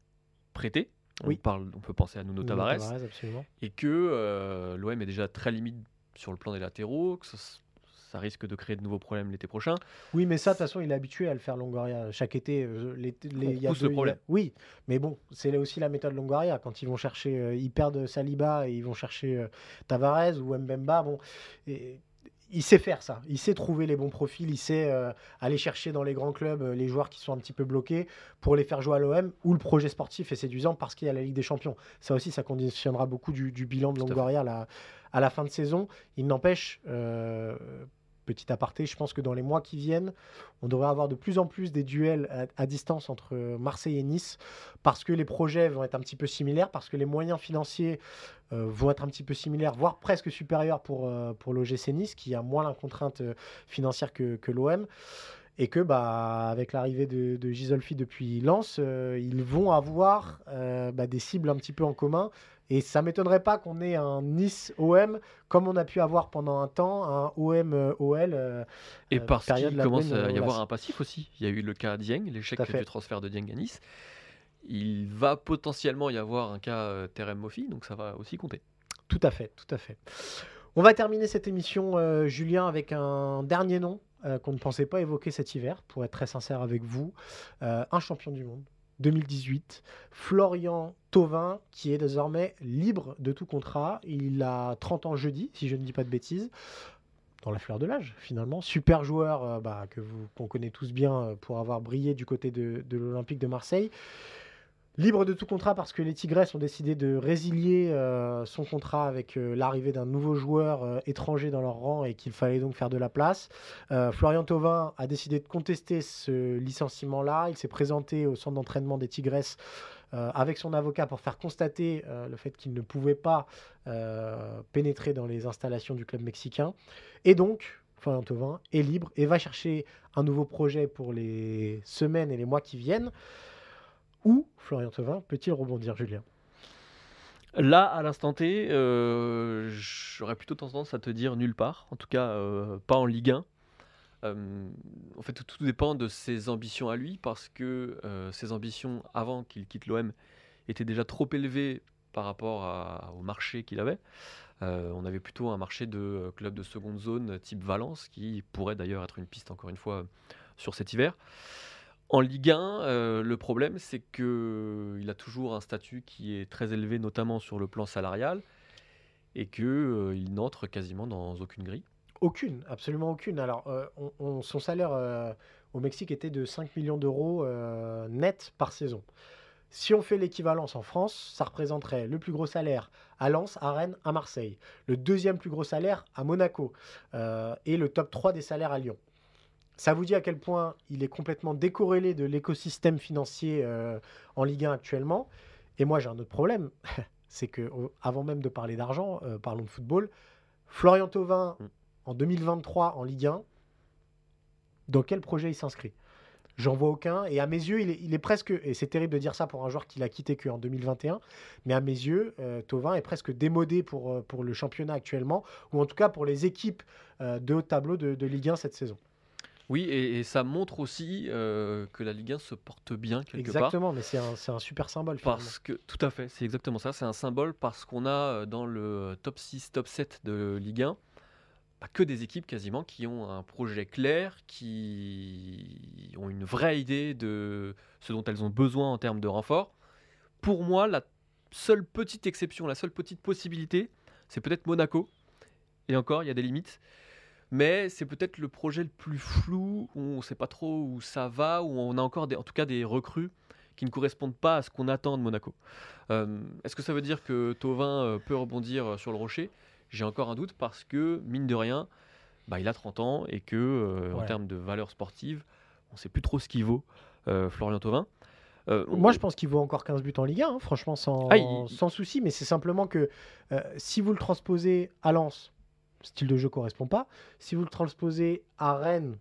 [0.55, 0.91] prêtés.
[1.25, 1.37] On, Oui.
[1.37, 2.79] parle, on peut penser à Nuno Nuno Tavares.
[3.63, 5.75] Et que euh, l'OM est déjà très limite
[6.15, 7.37] sur le plan des latéraux, que ça,
[8.11, 9.75] ça risque de créer de nouveaux problèmes l'été prochain.
[10.15, 12.65] Oui, mais ça, de toute façon, il est habitué à le faire Longoria chaque été.
[12.65, 14.17] euh, les- il y a deux- le il y a- problème.
[14.29, 14.53] Oui,
[14.89, 16.59] mais bon, c'est là aussi la méthode Longoria.
[16.59, 19.49] Quand ils vont chercher, euh, ils perdent Saliba et ils vont chercher euh,
[19.87, 21.03] Tavares ou Mbemba.
[21.03, 21.19] Bon,
[21.67, 21.99] et
[22.51, 23.21] il sait faire ça.
[23.29, 24.49] Il sait trouver les bons profils.
[24.49, 27.37] Il sait euh, aller chercher dans les grands clubs euh, les joueurs qui sont un
[27.37, 28.09] petit peu bloqués
[28.41, 31.11] pour les faire jouer à l'OM où le projet sportif est séduisant parce qu'il y
[31.11, 31.77] a la Ligue des Champions.
[32.01, 34.67] Ça aussi, ça conditionnera beaucoup du, bilan de Longoria
[35.13, 35.89] à la fin de saison.
[36.17, 37.57] Il n'empêche, euh,
[38.29, 40.13] petit aparté, je pense que dans les mois qui viennent,
[40.63, 44.39] on devrait avoir de plus en plus des duels à, distance entre Marseille et Nice,
[44.83, 47.99] parce que les projets vont être un petit peu similaires, parce que les moyens financiers
[48.53, 52.15] euh, vont être un petit peu similaires, voire presque supérieurs pour, euh, pour l'OGC Nice,
[52.15, 53.35] qui a moins la contrainte euh,
[53.67, 54.87] financière que, que l'OM
[55.59, 61.19] et que bah, avec l'arrivée de, de Gisolfi depuis Lens, ils vont avoir bah, des
[61.19, 62.31] cibles un petit peu en commun
[62.71, 66.61] et ça m'étonnerait pas qu'on ait un Nice OM comme on a pu avoir pendant
[66.61, 68.35] un temps un OM euh, OL.
[68.35, 68.65] Euh,
[69.11, 71.31] et euh, parce qu'il commence à y avoir un passif aussi.
[71.41, 73.81] Il y a eu le cas Dieng, l'échec du transfert de Dieng à Nice.
[74.69, 78.61] Il va potentiellement y avoir un cas Terem Mofi, donc ça va aussi compter.
[79.09, 79.97] Tout à fait, tout à fait.
[80.77, 83.99] On va terminer cette émission, Julien, avec un dernier nom
[84.43, 87.13] qu'on ne pensait pas évoquer cet hiver, pour être très sincère avec vous.
[87.61, 88.63] un champion du monde,
[89.01, 89.83] 2018.
[90.11, 94.01] Florian Tovin, qui est désormais libre de tout contrat.
[94.05, 96.51] Il a 30 ans jeudi, si je ne dis pas de bêtises.
[97.45, 98.61] Dans la fleur de l'âge, finalement.
[98.61, 102.27] Super joueur euh, bah, que vous qu'on connaît tous bien euh, pour avoir brillé du
[102.27, 103.91] côté de l'Olympique de Marseille.
[104.99, 109.07] Libre de tout contrat parce que les Tigresses ont décidé de résilier euh, son contrat
[109.07, 112.75] avec euh, l'arrivée d'un nouveau joueur euh, étranger dans leur rang et qu'il fallait donc
[112.75, 113.49] faire de la place.
[114.13, 117.47] Florian Thauvin a décidé de contester ce licenciement-là.
[117.49, 119.57] Il s'est présenté au centre d'entraînement des Tigresses
[120.13, 123.47] avec son avocat pour faire constater le fait qu'il ne pouvait pas
[124.73, 126.75] pénétrer dans les installations du club mexicain.
[127.25, 132.31] Et donc, Florian Thauvin est libre et va chercher un nouveau projet pour les semaines
[132.31, 133.11] et les mois qui viennent.
[134.25, 136.23] Où Florian Thauvin peut-il rebondir, Julien?
[137.55, 141.87] Là, à l'instant T, euh, j'aurais plutôt tendance à te dire nulle part.
[141.91, 143.45] En tout cas, euh, pas en Ligue 1.
[144.25, 144.69] Euh,
[145.17, 147.99] en fait, tout, dépend de ses ambitions à lui, parce que
[148.33, 150.13] ses ambitions avant qu'il quitte l'OM
[150.69, 153.99] étaient déjà trop élevées par rapport au marché qu'il avait.
[154.61, 159.03] on avait plutôt un marché de club de seconde zone type Valence, qui pourrait d'ailleurs
[159.05, 160.07] être une piste, encore une fois,
[160.57, 161.17] sur cet hiver.
[162.11, 166.73] En Ligue 1, euh, le problème, c'est qu'il a toujours un statut qui est très
[166.73, 168.41] élevé, notamment sur le plan salarial,
[169.35, 171.83] et qu'il euh, n'entre quasiment dans aucune grille.
[172.23, 173.39] Aucune, absolument aucune.
[173.39, 173.87] Alors, euh,
[174.41, 174.91] son salaire
[175.75, 177.47] au Mexique était de 5 millions d'euros
[178.09, 179.03] net par saison.
[179.71, 182.91] Si on fait l'équivalence en France, ça représenterait le plus gros salaire
[183.21, 186.73] à Lens, à Rennes, à Marseille, le deuxième plus gros salaire à Monaco
[187.13, 188.97] et le top 3 des salaires à Lyon.
[189.79, 194.01] Ça vous dit à quel point il est complètement décorrélé de l'écosystème financier euh,
[194.35, 195.29] en Ligue 1 actuellement.
[195.79, 196.71] Et moi, j'ai un autre problème.
[197.29, 197.71] c'est que,
[198.03, 200.11] avant même de parler d'argent, euh, parlons de football.
[200.67, 201.65] Florian Thauvin, mm.
[202.07, 203.43] en 2023 en Ligue 1,
[204.89, 205.93] dans quel projet il s'inscrit?
[206.57, 207.25] J'en vois aucun.
[207.27, 209.69] Et à mes yeux, il est, presque, et c'est terrible de dire ça pour un
[209.69, 211.21] joueur qui l'a quitté qu'en 2021,
[211.67, 215.81] mais à mes yeux, euh, Tovin est presque démodé pour, pour le championnat actuellement, ou
[215.81, 216.83] en tout cas pour les équipes
[217.21, 218.97] de haut tableau de Ligue 1 cette saison.
[219.69, 223.93] Oui, et, ça montre aussi euh, que la Ligue 1 se porte bien quelque exactement,
[223.93, 225.19] mais c'est un, super symbole.
[225.19, 226.95] Parce que, tout à fait, c'est exactement ça.
[226.95, 230.83] C'est un symbole parce qu'on a euh, dans le top 6, top 7 de Ligue
[230.83, 230.97] 1
[231.81, 237.15] pas que des équipes quasiment qui ont un projet clair, qui ont une vraie idée
[237.15, 239.73] de ce dont elles ont besoin en termes de renfort.
[240.41, 241.05] Pour moi, la
[241.53, 243.91] seule petite exception, la seule petite possibilité,
[244.29, 245.09] c'est peut-être Monaco.
[245.89, 246.81] Et encore, il y a des limites
[247.51, 251.01] mais c'est peut-être le projet le plus flou, où on ne sait pas trop où
[251.01, 253.31] ça va, où on a encore des, en tout cas des recrues
[253.77, 255.55] qui ne correspondent pas à ce qu'on attend de Monaco.
[256.11, 259.51] Euh, est-ce que ça veut dire que Tovin euh, peut rebondir euh, sur le rocher?
[259.89, 261.87] J'ai encore un doute parce que, mine de rien,
[262.49, 265.45] bah, il a 30 ans et que, en termes de valeur sportive,
[265.91, 266.83] on ne sait plus trop ce qu'il vaut,
[267.27, 268.07] Florian Tovin.
[268.89, 271.37] Moi, je pense qu'il vaut encore 15 buts en Ligue 1, hein, franchement, sans, ah,
[271.69, 272.21] sans souci.
[272.21, 273.09] Mais c'est simplement que
[273.79, 275.53] si vous le transposez à Lens,
[276.03, 277.07] style de jeu correspond pas.
[277.39, 279.17] Si vous le transposez à Rennes,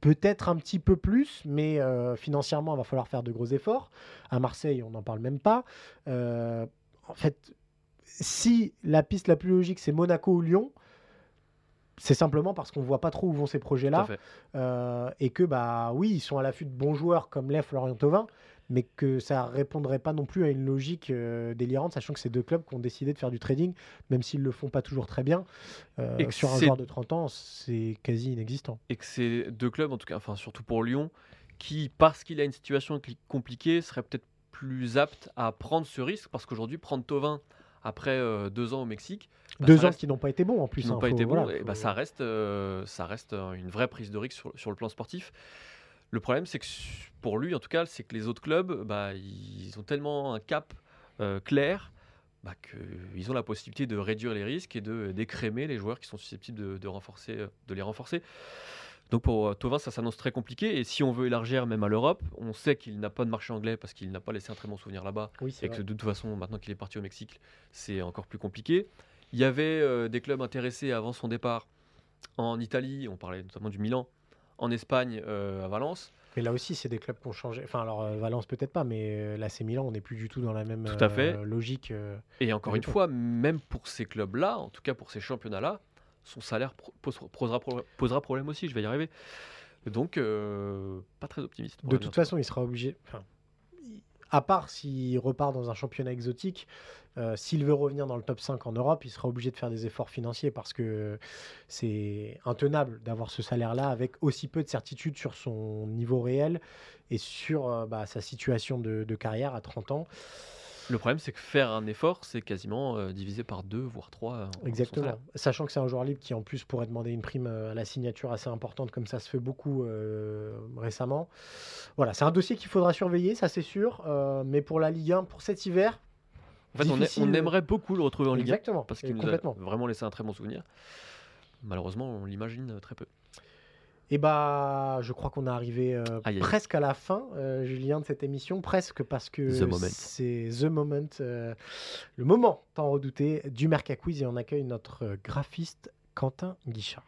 [0.00, 3.90] peut-être un petit peu plus, mais euh, financièrement, il va falloir faire de gros efforts.
[4.30, 5.64] À Marseille, on n'en parle même pas.
[6.08, 6.66] Euh,
[7.08, 7.54] en fait,
[8.04, 10.72] si la piste la plus logique, c'est Monaco ou Lyon,
[11.96, 14.06] c'est simplement parce qu'on voit pas trop où vont ces projets-là.
[14.54, 17.94] Euh, et que, bah oui, ils sont à l'affût de bons joueurs comme Lef, Lorient
[17.94, 18.26] Tovin,
[18.70, 22.28] mais que ça répondrait pas non plus à une logique euh, délirante, sachant que c'est
[22.30, 23.74] deux clubs qui ont décidé de faire du trading,
[24.10, 25.44] même s'ils le font pas toujours très bien.
[25.98, 28.78] Euh, et sur un joueur de 30 ans, c'est quasi inexistant.
[28.88, 31.10] Et que c'est deux clubs, en tout cas, enfin surtout pour Lyon,
[31.58, 36.28] qui, parce qu'il a une situation compliquée, serait peut-être plus apte à prendre ce risque,
[36.30, 37.40] parce qu'aujourd'hui, prendre Tovin
[37.82, 39.28] après euh, deux ans au Mexique,
[39.60, 40.82] bah, Deux ans reste- qui n'ont pas été bons en plus.
[40.82, 43.34] qui n'ont hein, pas faut- été bons, voilà, et bah, ça reste, euh, ça reste
[43.34, 45.32] une vraie prise de risque sur, sur le plan sportif.
[46.14, 46.66] Le problème, c'est que
[47.22, 50.38] pour lui, en tout cas, c'est que les autres clubs, bah, ils ont tellement un
[50.38, 50.72] cap
[51.18, 51.92] euh, clair
[52.44, 56.06] bah, qu'ils ont la possibilité de réduire les risques et de d'écrémer les joueurs qui
[56.06, 58.22] sont susceptibles de, de renforcer, euh, de les renforcer.
[59.10, 60.78] Donc pour euh, Thauvin, ça s'annonce très compliqué.
[60.78, 63.52] Et si on veut élargir même à l'Europe, on sait qu'il n'a pas de marché
[63.52, 65.32] anglais parce qu'il n'a pas laissé un très bon souvenir là-bas.
[65.40, 67.40] Oui, Et que de toute façon, maintenant qu'il est parti au Mexique,
[67.72, 68.86] c'est encore plus compliqué.
[69.32, 71.66] Il y avait euh, des clubs intéressés avant son départ
[72.36, 74.08] en Italie, on parlait notamment du Milan,
[74.58, 76.12] en Espagne, euh, à Valence.
[76.36, 77.62] Mais là aussi, c'est des clubs qui ont changé.
[77.64, 80.40] Enfin, alors euh, Valence peut-être pas, mais euh, l'AC Milan, on n'est plus du tout
[80.40, 81.36] dans la même Tout à fait.
[81.44, 81.92] logique.
[82.40, 85.80] Et encore une fois, même pour ces clubs-là, en tout cas pour ces championnats-là,
[86.24, 86.74] son salaire
[87.30, 89.10] posera, pro- posera problème aussi, je vais y arriver.
[89.86, 91.84] Donc, euh, pas très optimiste.
[91.84, 92.96] De toute façon, il sera obligé.
[93.06, 93.22] enfin,
[94.30, 96.66] à part s'il repart dans un championnat exotique,
[97.16, 99.70] euh, s'il veut revenir dans le top 5 en Europe, il sera obligé de faire
[99.70, 101.18] des efforts financiers parce que
[101.68, 106.60] c'est intenable d'avoir ce salaire-là avec aussi peu de certitude sur son niveau réel
[107.10, 110.08] et sur euh, bah, sa situation de, de carrière à 30 ans.
[110.90, 114.34] Le problème, c'est que faire un effort, c'est quasiment euh, divisé par deux, voire trois.
[114.34, 115.18] euh, Exactement.
[115.34, 117.74] Sachant que c'est un joueur libre qui en plus pourrait demander une prime euh, à
[117.74, 121.28] la signature assez importante comme ça se fait beaucoup euh, récemment.
[121.96, 124.02] Voilà, c'est un dossier qu'il faudra surveiller, ça c'est sûr.
[124.06, 126.00] euh, mais pour la Ligue 1, pour cet hiver,
[126.74, 128.54] En fait, on, aimerait beaucoup le retrouver en Ligue 1.
[128.54, 130.62] Exactement, parce qu'il nous a vraiment laissé un très bon souvenir.
[131.62, 133.06] Malheureusement, on l'imagine très peu.
[134.10, 136.38] Et bah, je crois qu'on est arrivé euh, Aïe, aïe.
[136.38, 139.86] presque à la fin, euh, Julien, de cette émission, presque parce que The moment.
[139.90, 141.54] c'est the moment, euh,
[142.16, 147.02] le moment tant redouté du Merca Quiz et on accueille notre graphiste Quentin Guichard.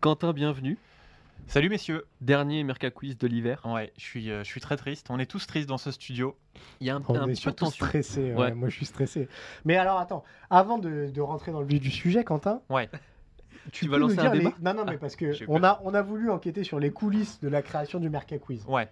[0.00, 0.78] Quentin, bienvenue.
[1.46, 2.04] Salut messieurs.
[2.20, 3.62] Dernier Merca Quiz de l'hiver.
[3.64, 5.06] Ouais, je suis, je suis très triste.
[5.10, 6.36] On est tous tristes dans ce studio.
[6.80, 7.86] Il y a un, On un est peu de tension.
[7.86, 8.32] stressé.
[8.34, 8.52] Ouais.
[8.54, 9.28] Moi, je suis stressé.
[9.64, 12.88] Mais alors, attends, avant de, de rentrer dans le vif du sujet, Quentin, Ouais.
[13.72, 14.52] Tu, vas lancer un les- débat?
[14.62, 17.48] Non, non, mais parce que on a, on a voulu enquêter sur les coulisses de
[17.48, 18.64] la création du Merca Quiz.
[18.68, 18.88] Ouais.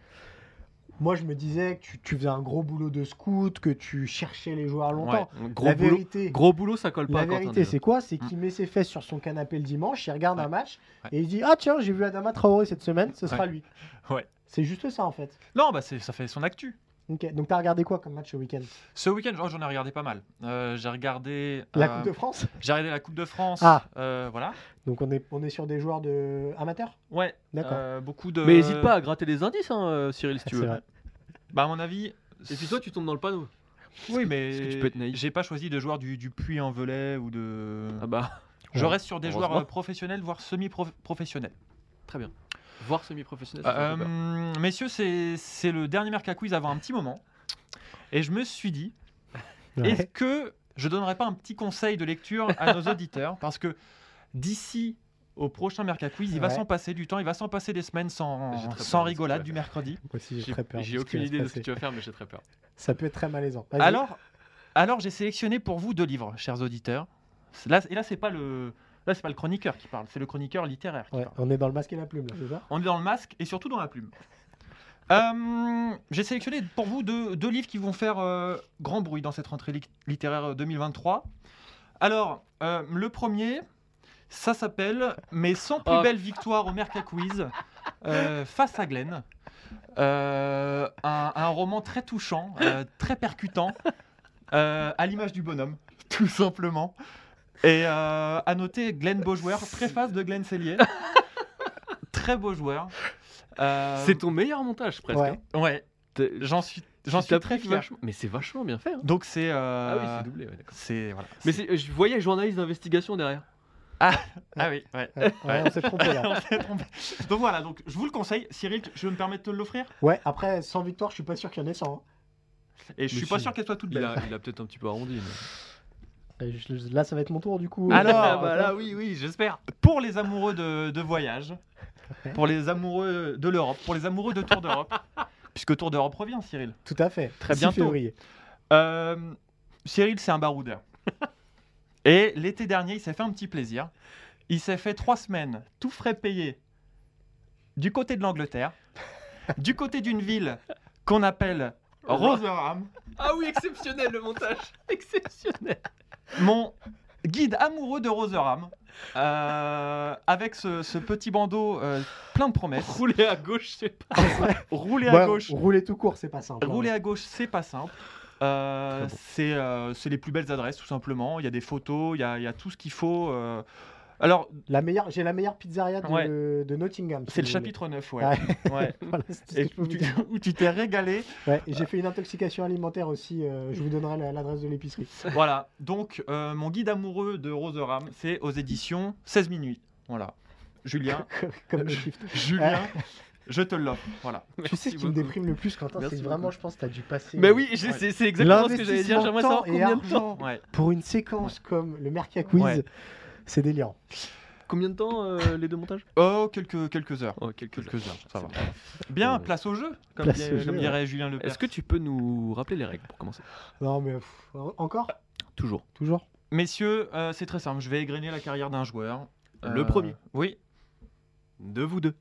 [0.98, 4.06] Moi, je me disais que tu, tu faisais un gros boulot de scout, que tu
[4.06, 5.28] cherchais les joueurs longtemps.
[5.54, 7.26] Gros la boulot, vérité, gros boulot, ça colle pas.
[7.26, 8.00] la vérité, c'est quoi?
[8.00, 11.10] C'est qu'il met ses fesses sur son canapé le dimanche, il regarde un match Ouais.
[11.12, 13.50] et il dit Ah, tiens, j'ai vu Adama Traoré cette semaine, ce sera Ouais.
[13.50, 13.62] lui.
[14.08, 14.26] Ouais.
[14.46, 15.38] C'est juste ça, en fait.
[15.54, 16.78] Non, bah c'est- ça fait son actu.
[17.08, 18.62] Ok, donc t'as regardé quoi comme match ce week-end?
[18.94, 20.22] Ce week-end, oh, j'en ai regardé pas mal.
[20.42, 21.64] Euh, j'ai regardé.
[21.74, 22.46] La euh, Coupe de France?
[22.60, 23.60] J'ai regardé la Coupe de France.
[23.62, 23.84] Ah.
[23.96, 24.52] Euh, voilà.
[24.86, 26.96] Donc on est, on est sur des joueurs de amateurs?
[27.12, 27.34] Ouais.
[27.54, 27.72] D'accord.
[27.76, 28.42] euh, beaucoup de.
[28.42, 30.66] Mais n'hésite pas à gratter des indices, hein, Cyril, si tu C'est veux.
[30.68, 30.80] vrai.
[31.52, 32.06] Bah à mon avis.
[32.50, 33.46] Et puis toi, tu tombes dans le panneau.
[34.10, 35.16] Oui, mais Parce que tu peux être naïf.
[35.16, 37.88] j'ai pas choisi de joueurs du, du Puy-en-Velay ou de.
[38.02, 38.30] Ah bah,
[38.74, 38.90] Je Ouais.
[38.90, 41.52] reste sur des joueurs professionnels, voire semi-professionnels.
[42.06, 42.30] très bien.
[42.86, 43.64] Voir semi-professionnel.
[43.66, 47.20] Euh, messieurs, c'est le dernier Merca Quiz avant un petit moment.
[48.12, 48.92] Et je me suis dit,
[49.76, 49.90] Ouais.
[49.90, 53.76] Est-ce que je donnerais pas un petit conseil de lecture à nos auditeurs Parce que
[54.34, 54.96] d'ici
[55.36, 57.82] au prochain Merca Quiz, il va s'en passer du temps, il va s'en passer des
[57.82, 59.98] semaines sans, sans rigolade du mercredi.
[60.04, 60.80] Moi aussi, j'ai très peur.
[60.98, 62.40] aucune idée de ce que tu vas faire, mais j'ai très peur.
[62.76, 63.66] Ça peut être très malaisant.
[63.72, 64.18] Alors,
[64.74, 67.06] alors j'ai sélectionné pour vous deux livres, chers auditeurs.
[67.66, 68.72] Là, et là, c'est pas le,
[69.06, 71.34] là, c'est pas le chroniqueur qui parle, c'est le chroniqueur littéraire qui Ouais, parle.
[71.38, 72.62] on est dans le masque et la plume, là, c'est ça?
[72.70, 74.10] On est dans le masque et surtout dans la plume.
[75.12, 79.30] Euh, j'ai sélectionné pour vous deux, deux livres qui vont faire euh, grand bruit dans
[79.30, 81.22] cette rentrée li- littéraire euh, 2023.
[82.00, 83.60] Alors, euh, le premier,
[84.28, 86.02] ça s'appelle Mes 100 plus Ah.
[86.02, 87.46] belles victoires au Merca Quiz
[88.04, 89.22] euh, face à Glenn.
[89.98, 93.72] Euh, un, un roman très touchant, euh, très percutant,
[94.54, 95.76] euh, à l'image du bonhomme,
[96.08, 96.96] tout simplement.
[97.64, 100.76] Et euh, à noter Glenn Beaujouer, préface de Glenn Cellier.
[102.12, 102.88] très beau joueur.
[103.60, 105.18] Euh, C'est ton meilleur montage, presque.
[105.18, 105.38] Ouais.
[105.54, 105.58] hein.
[105.60, 107.76] Ouais, T'es- j'en suis, j'en tu suis t'as très pris fier.
[107.76, 108.92] vachement- Mais c'est vachement bien fait.
[108.94, 109.00] hein.
[109.02, 109.50] Donc c'est.
[109.50, 110.72] Ah euh, oui, c'est doublé, ouais, d'accord.
[110.72, 111.28] c'est voilà.
[111.44, 113.42] Mais C'est- c'est- je voyais journaliste d'investigation derrière.
[114.00, 114.10] ah
[114.70, 115.10] oui, ouais.
[115.16, 116.22] Ouais, ouais, on s'est trompé là.
[116.30, 116.84] On s'est trompé.
[117.30, 118.46] donc voilà, donc je vous le conseille.
[118.50, 119.86] Cyril, tu- je veux me permettre de te l'offrir?
[120.02, 121.94] Ouais, après, sans victoire, je suis pas sûr qu'il y en ait 100.
[121.94, 122.92] hein.
[122.98, 123.44] Et je Mais suis pas si.
[123.44, 124.04] sûr qu'elle soit toute Il belle.
[124.04, 125.14] a, il a peut-être un petit peu arrondi.
[125.14, 125.20] mais-
[126.40, 127.88] Là, ça va être mon tour du coup.
[127.92, 129.58] Alors, Euh, bah là, oui, oui, j'espère.
[129.80, 131.54] Pour les amoureux de, de voyage,
[132.34, 134.94] pour les amoureux de l'Europe, pour les amoureux de Tour d'Europe,
[135.54, 136.74] puisque Tour d'Europe revient, Cyril.
[136.84, 137.32] Tout à fait.
[137.38, 137.74] Très 6 bientôt.
[137.84, 138.14] février.
[138.72, 139.16] Euh,
[139.86, 140.82] Cyril, c'est un baroudeur.
[142.04, 143.88] Et l'été dernier, il s'est fait un petit plaisir.
[144.48, 146.58] Il s'est fait trois semaines, tout frais payé,
[147.76, 148.72] du côté de l'Angleterre,
[149.58, 150.58] du côté d'une ville
[151.04, 151.72] qu'on appelle
[152.04, 152.86] Rotherham.
[153.18, 154.58] Ah oui, exceptionnel le montage.
[154.88, 155.78] Exceptionnel.
[156.40, 156.72] Mon
[157.24, 158.68] guide amoureux de Rotherham,
[159.16, 162.00] euh, avec ce, ce petit bandeau euh,
[162.34, 162.88] plein de promesses.
[162.88, 164.16] Rouler à gauche, c'est pas.
[164.70, 166.66] Rouler Ouais, à gauche, Rouler tout court, c'est pas simple.
[166.66, 166.72] hein.
[166.72, 167.92] rouler à gauche, c'est pas simple.
[168.42, 169.06] Euh,
[169.38, 171.40] euh, c'est les plus belles adresses, tout simplement.
[171.40, 173.32] Il y a des photos, il y a, il y a tout ce qu'il faut.
[174.20, 174.24] Euh.
[174.24, 176.26] Alors, La meilleure, j'ai la meilleure pizzeria de, Ouais.
[176.28, 177.24] de Nottingham.
[177.28, 177.52] si c'est le voulez.
[177.52, 178.24] chapitre 9, ouais.
[178.64, 179.24] Voilà,
[179.56, 180.14] Et où tu dire.
[180.30, 181.22] où tu t'es régalé.
[181.46, 183.42] Ouais, et j'ai fait une intoxication alimentaire aussi.
[183.44, 185.06] euh, je vous donnerai la- l'adresse de l'épicerie.
[185.32, 185.68] Voilà.
[185.80, 189.80] Donc, euh, mon guide amoureux de Roseram, c'est aux éditions 16 minuit.
[190.08, 190.34] Voilà.
[190.84, 191.26] Julien,
[191.68, 192.20] Comme le shift.
[192.32, 192.78] Julien,
[193.48, 194.06] je te l'offre.
[194.22, 194.44] Voilà.
[194.64, 196.84] Tu sais ce qui me déprime le plus, Quentin, c'est vraiment, je pense, que tu
[196.84, 197.36] as dû passer.
[197.38, 197.76] Mais oui, Ouais.
[197.76, 199.20] j'ai- c'est exactement ce que j'allais dire.
[199.20, 200.38] J'aimerais savoir et combien de temps.
[200.40, 200.60] Ouais.
[200.72, 202.84] pour une séquence comme le Merca Quiz, Ouais.
[203.46, 203.96] C'est délirant.
[204.68, 206.04] Combien de temps euh, les deux montages?
[206.16, 207.34] Oh, quelques, quelques heures.
[207.40, 208.48] Oh, quelques Quelques heures, ça va.
[208.52, 209.42] C'est Bien, Ouais.
[209.44, 210.80] place au jeu, comme, Place dirait- au jeu, comme ouais.
[210.80, 211.46] dirait Julien Lepers.
[211.48, 213.42] Est-ce que tu peux nous rappeler les règles pour commencer?
[213.80, 215.06] Non, mais pff, encore?
[215.54, 215.84] Toujours.
[215.94, 217.80] Toujours Messieurs, euh, c'est très simple.
[217.80, 219.26] Je vais égrener la carrière d'un joueur.
[219.62, 220.14] Le premier.
[220.34, 220.58] Oui.
[221.60, 222.14] De vous deux.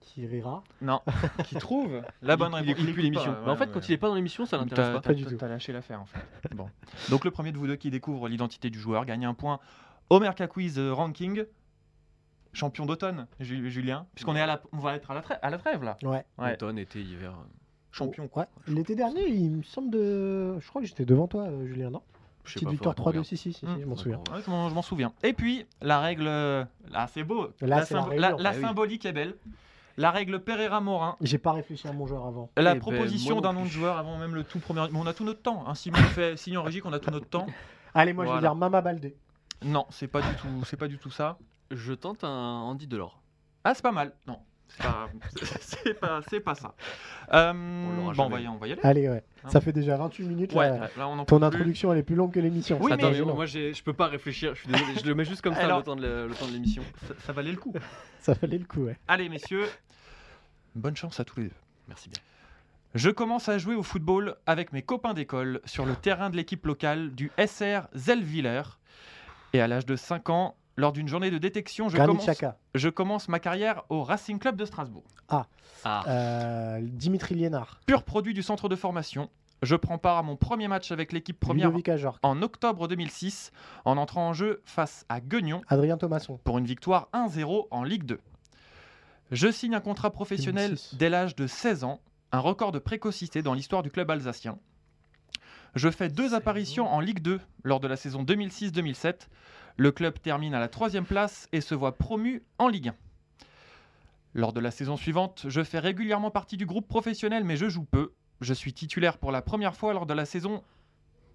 [0.00, 0.62] Qui rira?
[0.82, 1.00] Non.
[1.46, 2.02] Qui trouve?
[2.22, 2.74] La bonne réponse.
[2.86, 3.34] il plus l'émission.
[3.44, 5.00] Mais en fait, ouais, quand il est pas dans l'émission, ça l'intéresse T'as pas.
[5.00, 5.36] Pas du tout.
[5.36, 6.18] t'as lâché l'affaire en fait.
[6.54, 6.68] Bon.
[7.10, 9.58] Donc le premier de vous deux qui découvre l'identité du joueur gagne un point
[10.10, 11.44] au Merca Quiz euh, Ranking.
[12.54, 14.06] Champion d'automne, Ju- Julien.
[14.14, 15.96] Puisqu'on est à la, on va être à la, trêve, à la trêve là.
[16.02, 16.22] Ouais.
[16.38, 16.52] Ouais.
[16.52, 17.32] Automne, été, hiver.
[17.92, 18.28] Champion.
[18.36, 18.44] Ouais.
[18.68, 20.58] L'été dernier, il me semble de.
[20.60, 22.02] Je crois que j'étais devant toi, euh, Julien, non?
[22.44, 23.78] Petite pas, victoire faudrait 3 2 qu'on 6 6 si, Hum.
[23.80, 24.18] je m'en souviens.
[24.32, 25.12] Ouais, je m'en je m'en souviens.
[25.22, 27.44] Et puis la règle, euh, là c'est beau.
[27.60, 28.42] Là, la c'est la symbo- règle, la- ouais.
[28.42, 28.60] la Ah oui.
[28.60, 29.36] symbolique est belle.
[29.96, 31.16] La règle Pereira Morin.
[31.20, 32.50] J'ai pas réfléchi à mon joueur avant.
[32.56, 34.82] La ben, proposition d'un nom de joueur avant même le tout premier.
[34.90, 35.64] Mais on a tout notre temps.
[35.68, 35.74] Hein.
[35.74, 37.46] Simon fait signe en régie qu'on a tout notre temps.
[37.94, 39.14] Allez, moi je vais dire Mama Baldé.
[39.64, 41.38] Non, c'est pas du tout, c'est pas du tout ça.
[41.70, 43.22] Je tente un Andy Delors.
[43.64, 44.12] Ah, c'est pas mal.
[44.26, 45.08] Non, c'est pas,
[45.60, 46.74] c'est pas, c'est pas ça.
[47.32, 47.52] Euh,
[47.96, 48.42] l'aura bon, on va, jamais.
[48.44, 48.80] y, on va y aller.
[48.82, 49.24] Allez, ouais.
[49.44, 50.52] Hein Ça fait déjà 28 minutes.
[50.54, 50.90] Ouais, là.
[50.96, 51.46] là, on en Ton plus.
[51.46, 52.78] introduction, elle est plus longue que l'émission.
[52.80, 55.06] Oui, Ça mais- Attends, mais moi j'ai- je peux pas réfléchir, je suis désolé, je
[55.06, 56.82] le mets juste comme ça Alors- le temps de le- le temps de l'émission.
[57.08, 57.72] Ça, ça valait le coup.
[58.20, 58.96] Ça valait le coup, ouais.
[59.08, 59.66] Allez, messieurs,
[60.74, 61.54] bonne chance à tous les deux.
[61.88, 62.20] Merci bien.
[62.94, 66.64] Je commence à jouer au football avec mes copains d'école sur le terrain de l'équipe
[66.66, 68.62] locale du SR Zellwiller.
[69.52, 72.56] Et à l'âge de 5 ans, lors d'une journée de détection, je commence, Xhaka.
[72.74, 75.04] je commence ma carrière au Racing Club de Strasbourg.
[75.28, 75.46] Ah,
[76.06, 77.80] Euh, Dimitri Liénard.
[77.86, 79.28] Pur produit du centre de formation,
[79.62, 81.72] je prends part à mon premier match avec l'équipe première
[82.22, 83.52] en octobre 2006
[83.84, 86.38] en entrant en jeu face à Guignon Adrien Thomasson.
[86.44, 88.20] pour une victoire 1-0 en Ligue 2.
[89.30, 90.94] Je signe un contrat professionnel 2006.
[90.96, 92.00] dès l'âge de 16 ans,
[92.32, 94.58] un record de précocité dans l'histoire du club alsacien.
[95.74, 99.28] Je fais deux apparitions en Ligue 2 lors de la saison 2006-2007.
[99.78, 102.94] Le club termine à la troisième place et se voit promu en Ligue 1.
[104.34, 107.84] Lors de la saison suivante, je fais régulièrement partie du groupe professionnel, mais je joue
[107.84, 108.12] peu.
[108.40, 110.62] Je suis titulaire pour la première fois lors de la saison.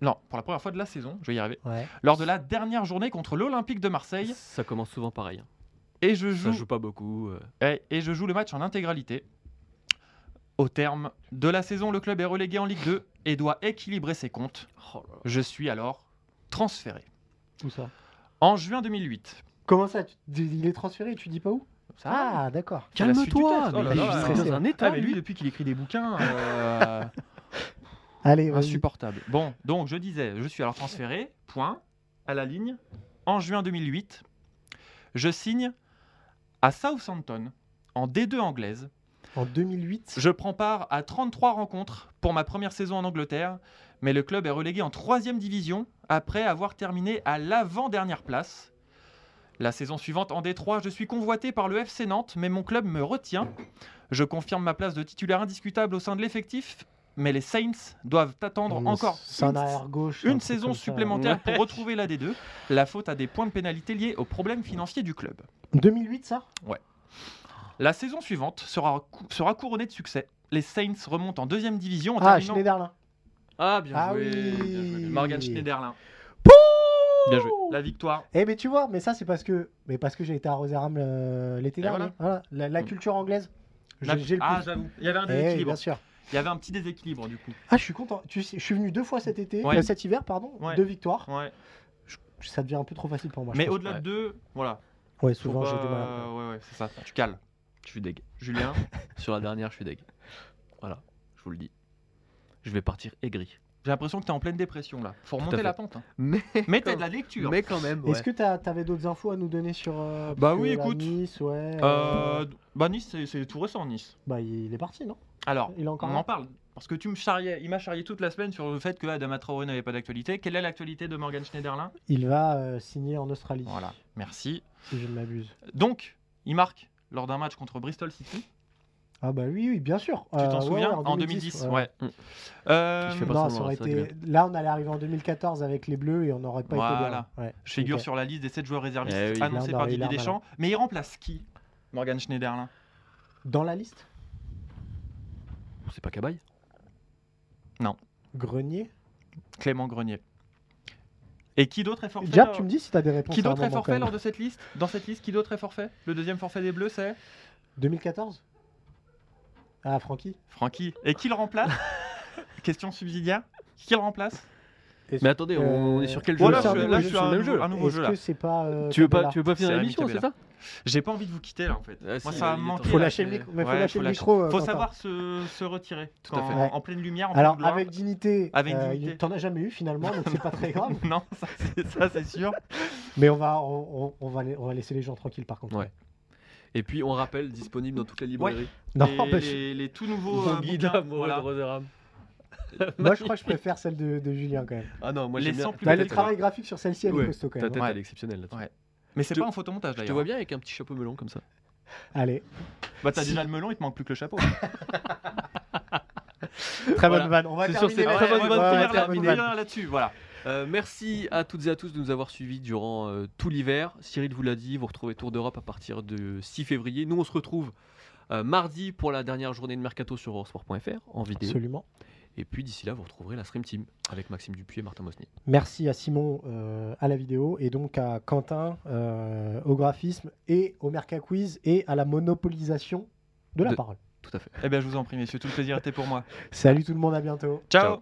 [0.01, 1.59] Non, pour la première fois de la saison, je vais y arriver.
[1.65, 1.88] Ouais.
[2.03, 5.39] Lors de la dernière journée contre l'Olympique de Marseille, ça commence souvent pareil.
[5.39, 5.45] hein.
[6.03, 7.29] et je Ça joue joue pas beaucoup.
[7.29, 7.39] euh.
[7.61, 9.23] et, et je joue le match en intégralité.
[10.57, 14.13] Au terme de la saison, le club est relégué en Ligue 2 et doit équilibrer
[14.15, 14.67] ses comptes.
[14.95, 15.03] Oh.
[15.25, 16.05] Je suis alors
[16.49, 17.03] transféré.
[17.63, 17.89] Où ça?
[18.41, 19.43] En juin 2008.
[19.65, 20.03] Comment ça?
[20.03, 21.67] Tu- Il est transféré, tu dis pas où?
[21.97, 22.89] Ça Ah, d'accord.
[22.95, 23.75] C'est la suite du Calme-toi, texte.
[23.75, 24.49] Oh là mais là, il est stressé.
[24.49, 24.91] dans un Ah, état.
[24.91, 27.03] mais lui, depuis qu'il écrit des bouquins, euh,
[28.23, 28.59] Allez, vas-y.
[28.65, 29.21] insupportable.
[29.29, 31.81] Bon, donc je disais, je suis alors transféré, point,
[32.27, 32.75] à la ligne,
[33.25, 34.23] en juin 2008.
[35.15, 35.71] Je signe
[36.61, 37.51] à Southampton,
[37.95, 38.89] en D2 anglaise,
[39.38, 40.15] En 2008.
[40.17, 43.59] Je prends part à 33 rencontres pour ma première saison en Angleterre,
[44.01, 48.73] mais le club est relégué en troisième division après avoir terminé à l'avant-dernière place.
[49.59, 52.85] La saison suivante en Détroit, je suis convoité par le FC Nantes, mais mon club
[52.85, 53.47] me retient.
[54.11, 56.85] Je confirme ma place de titulaire indiscutable au sein de l'effectif,
[57.15, 60.23] mais les Saints doivent attendre Hum, encore une, arrière gauche.
[60.23, 61.59] une saison supplémentaire pour Ouais.
[61.59, 62.33] retrouver la D2,
[62.71, 65.35] la faute à des points de pénalité liés aux problèmes financiers du club.
[65.73, 66.43] 2008, ça?
[67.80, 70.28] La saison suivante sera, cou- sera couronnée de succès.
[70.51, 72.53] Les Saints remontent en deuxième division en Ah, terminant...
[72.53, 72.91] Schneiderlin.
[73.59, 74.25] Ah, bien Ah joué.
[74.25, 74.32] oui.
[74.32, 75.09] bien joué.
[75.09, 75.93] Morgan Schneiderlin.
[77.30, 77.51] Bien joué.
[77.71, 78.23] La victoire.
[78.34, 80.53] Eh mais tu vois, mais ça c'est parce que, mais parce que j'ai été à
[80.53, 81.97] Rotterdam euh, l'été dernier.
[81.97, 82.13] voilà.
[82.19, 82.43] Voilà.
[82.51, 83.49] La, la culture anglaise.
[84.01, 84.89] J'ai La- j'ai le ah, j'avoue.
[84.99, 85.65] Il y avait un Eh, déséquilibre.
[85.71, 85.97] bien sûr.
[86.32, 87.51] Il y avait un petit déséquilibre du coup.
[87.69, 88.21] Ah, je suis content.
[88.30, 89.78] Tu sais, je suis venu deux fois cet été, Ouais.
[89.78, 90.75] euh, cet hiver, pardon, Ouais.
[90.75, 91.28] deux victoires.
[91.28, 91.51] Ouais.
[92.41, 93.53] Ça devient un peu trop facile pour moi.
[93.57, 93.97] Mais au-delà ouais.
[93.97, 94.80] de deux, voilà.
[95.21, 96.01] Ouais, souvent j'ai du mal.
[96.01, 96.89] à- Ouais, ouais, c'est ça.
[97.03, 97.38] Tu cales.
[97.88, 98.19] Je suis deg.
[98.38, 98.73] Julien.
[99.17, 99.97] Sur la dernière, je suis deg.
[100.81, 101.01] Voilà,
[101.38, 101.71] je vous le dis.
[102.63, 103.57] Je vais partir aigri.
[103.85, 105.15] J'ai l'impression que t'es en pleine dépression là.
[105.23, 105.95] Faut remonter la pente.
[105.95, 106.03] hein.
[106.17, 107.49] Mais, Mais t'as de la lecture.
[107.49, 108.11] mais quand même, ouais.
[108.11, 110.97] Est-ce que t'as- t'avais d'autres infos à nous donner sur euh, Bah oui, écoute.
[110.97, 111.77] Nice, ouais.
[111.81, 114.17] Euh, bah Nice, c'est- tout récent Nice.
[114.27, 115.15] Bah il est parti, non?
[115.45, 116.19] Alors, Il est encore on là?
[116.19, 116.47] en parle.
[116.75, 119.07] Parce que tu me charriais, il m'a charrié toute la semaine sur le fait que
[119.07, 120.39] Adama Traoré n'avait pas d'actualité.
[120.39, 121.91] Quelle est l'actualité de Morgan Schneiderlin?
[122.09, 123.63] Il va euh, signer en Australie.
[123.65, 124.61] Voilà, merci.
[124.89, 125.55] Si je ne m'abuse.
[125.73, 128.45] Donc, il marque lors d'un match contre Bristol City.
[129.21, 130.25] Ah bah oui, oui, bien sûr.
[130.25, 131.89] Tu t'en Euh, souviens ouais, En 2010, ouais.
[132.67, 133.99] Euh, Je fais pas Non, semblant, ça aurait ça va été...
[134.01, 136.85] être Là, on allait arriver en 2014 avec les Bleus et on n'aurait pas été
[136.85, 137.27] Voilà.
[137.35, 137.43] bien.
[137.45, 137.55] Ouais.
[137.63, 139.41] Je figure sur la liste des 7 joueurs réservistes Eh oui.
[139.41, 140.43] annoncés par Didier Deschamps.
[140.59, 141.41] Mais il remplace qui
[141.93, 142.69] Morgan Schneiderlin.
[143.45, 144.05] Dans la liste?
[145.91, 146.39] C'est pas Cabaye
[148.35, 148.91] Grenier?
[149.59, 150.19] Clément Grenier.
[151.57, 153.35] Et qui d'autre est forfait Jab, tu me dis si tu as des réponses.
[153.35, 155.89] Qui d'autre est forfait lors de cette liste Dans cette liste, qui d'autre est forfait?
[156.05, 157.15] Le deuxième forfait des Bleus, c'est
[157.79, 158.43] 2014
[159.83, 160.93] Ah, Francky Francky.
[161.03, 161.71] Et qui le remplace?
[162.63, 163.41] Question subsidiaire.
[163.77, 164.43] Qui le remplace?
[165.21, 167.15] Mais attendez, on Euh, est sur quel jeu Voilà, là je suis- là, je suis
[167.15, 167.61] sur le un jeu.
[167.61, 168.09] un nouveau jeu là.
[168.09, 168.65] que c'est pas.
[168.65, 170.33] euh, Tu veux pas, tu veux pas finir l'émission, c'est ça
[170.85, 171.97] J'ai pas envie de vous quitter là en fait.
[172.03, 172.89] Ah, Moi si, ça me manqué.
[172.89, 174.19] Faut lâcher le micro, faut Ouais, lâcher le lâcher.
[174.19, 174.41] micro.
[174.41, 174.65] euh, Faut Quentin.
[174.65, 176.11] savoir se, se retirer.
[176.23, 176.53] Tout à fait.
[176.53, 176.69] Ouais.
[176.73, 177.73] En pleine lumière, en Alors, pleine gloire.
[177.73, 179.17] avec dignité, Avec euh, dignité.
[179.17, 180.91] t'en as jamais eu finalement, donc c'est pas très grave.
[181.05, 181.21] non,
[181.85, 182.51] ça c'est, sûr.
[183.17, 185.59] Mais on va, on, on- on va, la- on va laisser les gens tranquilles par
[185.59, 185.75] contre.
[185.77, 185.91] Ouais.
[186.75, 188.67] Et puis on rappelle, disponible dans toutes les librairies.
[188.95, 191.41] Non, les, bah, les, tout nouveaux Mon euh, voilà.
[192.97, 194.86] moi je crois que je préfère celle de, de Julien quand même.
[195.01, 195.63] Ah non, moi Les j'aime bien.
[195.65, 197.73] 100 plus Bah, le travail graphique sur celle-ci, elle Ouais, est costaud quand Ta même.
[197.73, 197.88] tête hein.
[197.91, 198.57] elle est exceptionnelle là-dessus.
[198.57, 198.69] Ouais.
[199.15, 200.13] Mais c'est Je- pas un photomontage Je te d'ailleurs.
[200.15, 201.41] vois bien avec un petit chapeau melon comme ça.
[202.13, 202.43] Allez,
[203.03, 203.30] Bah t'as Si.
[203.30, 204.38] déjà le melon, il te manque plus que le chapeau.
[206.95, 207.19] très Voilà.
[207.23, 207.47] bonne vanne.
[207.47, 210.11] On va C'est sur terminer là- ouais, ouais, là- là-dessus, voilà.
[210.45, 213.93] Euh, merci à toutes et à tous de nous avoir suivis durant euh, tout l'hiver.
[213.99, 217.05] Cyril vous l'a dit, vous retrouvez Tour d'Europe à partir de 6 février.
[217.05, 217.71] Nous, on se retrouve
[218.32, 221.49] euh, mardi pour la dernière journée de mercato sur eurosport.fr en vidéo.
[221.49, 221.86] Absolument.
[222.39, 225.27] Et puis d'ici là, vous retrouverez la Stream Team avec Maxime Dupuis et Martin Mosnier.
[225.47, 230.75] Merci à Simon euh, à la vidéo et donc à Quentin euh, au graphisme et
[230.79, 233.07] au Merca Quiz et à la monopolisation
[233.55, 233.95] de la De- parole.
[234.21, 234.51] Tout à fait.
[234.63, 236.23] Eh bien je vous en prie messieurs, tout le plaisir était pour moi.
[236.51, 237.63] Salut tout le monde, à bientôt.
[237.69, 238.01] Ciao.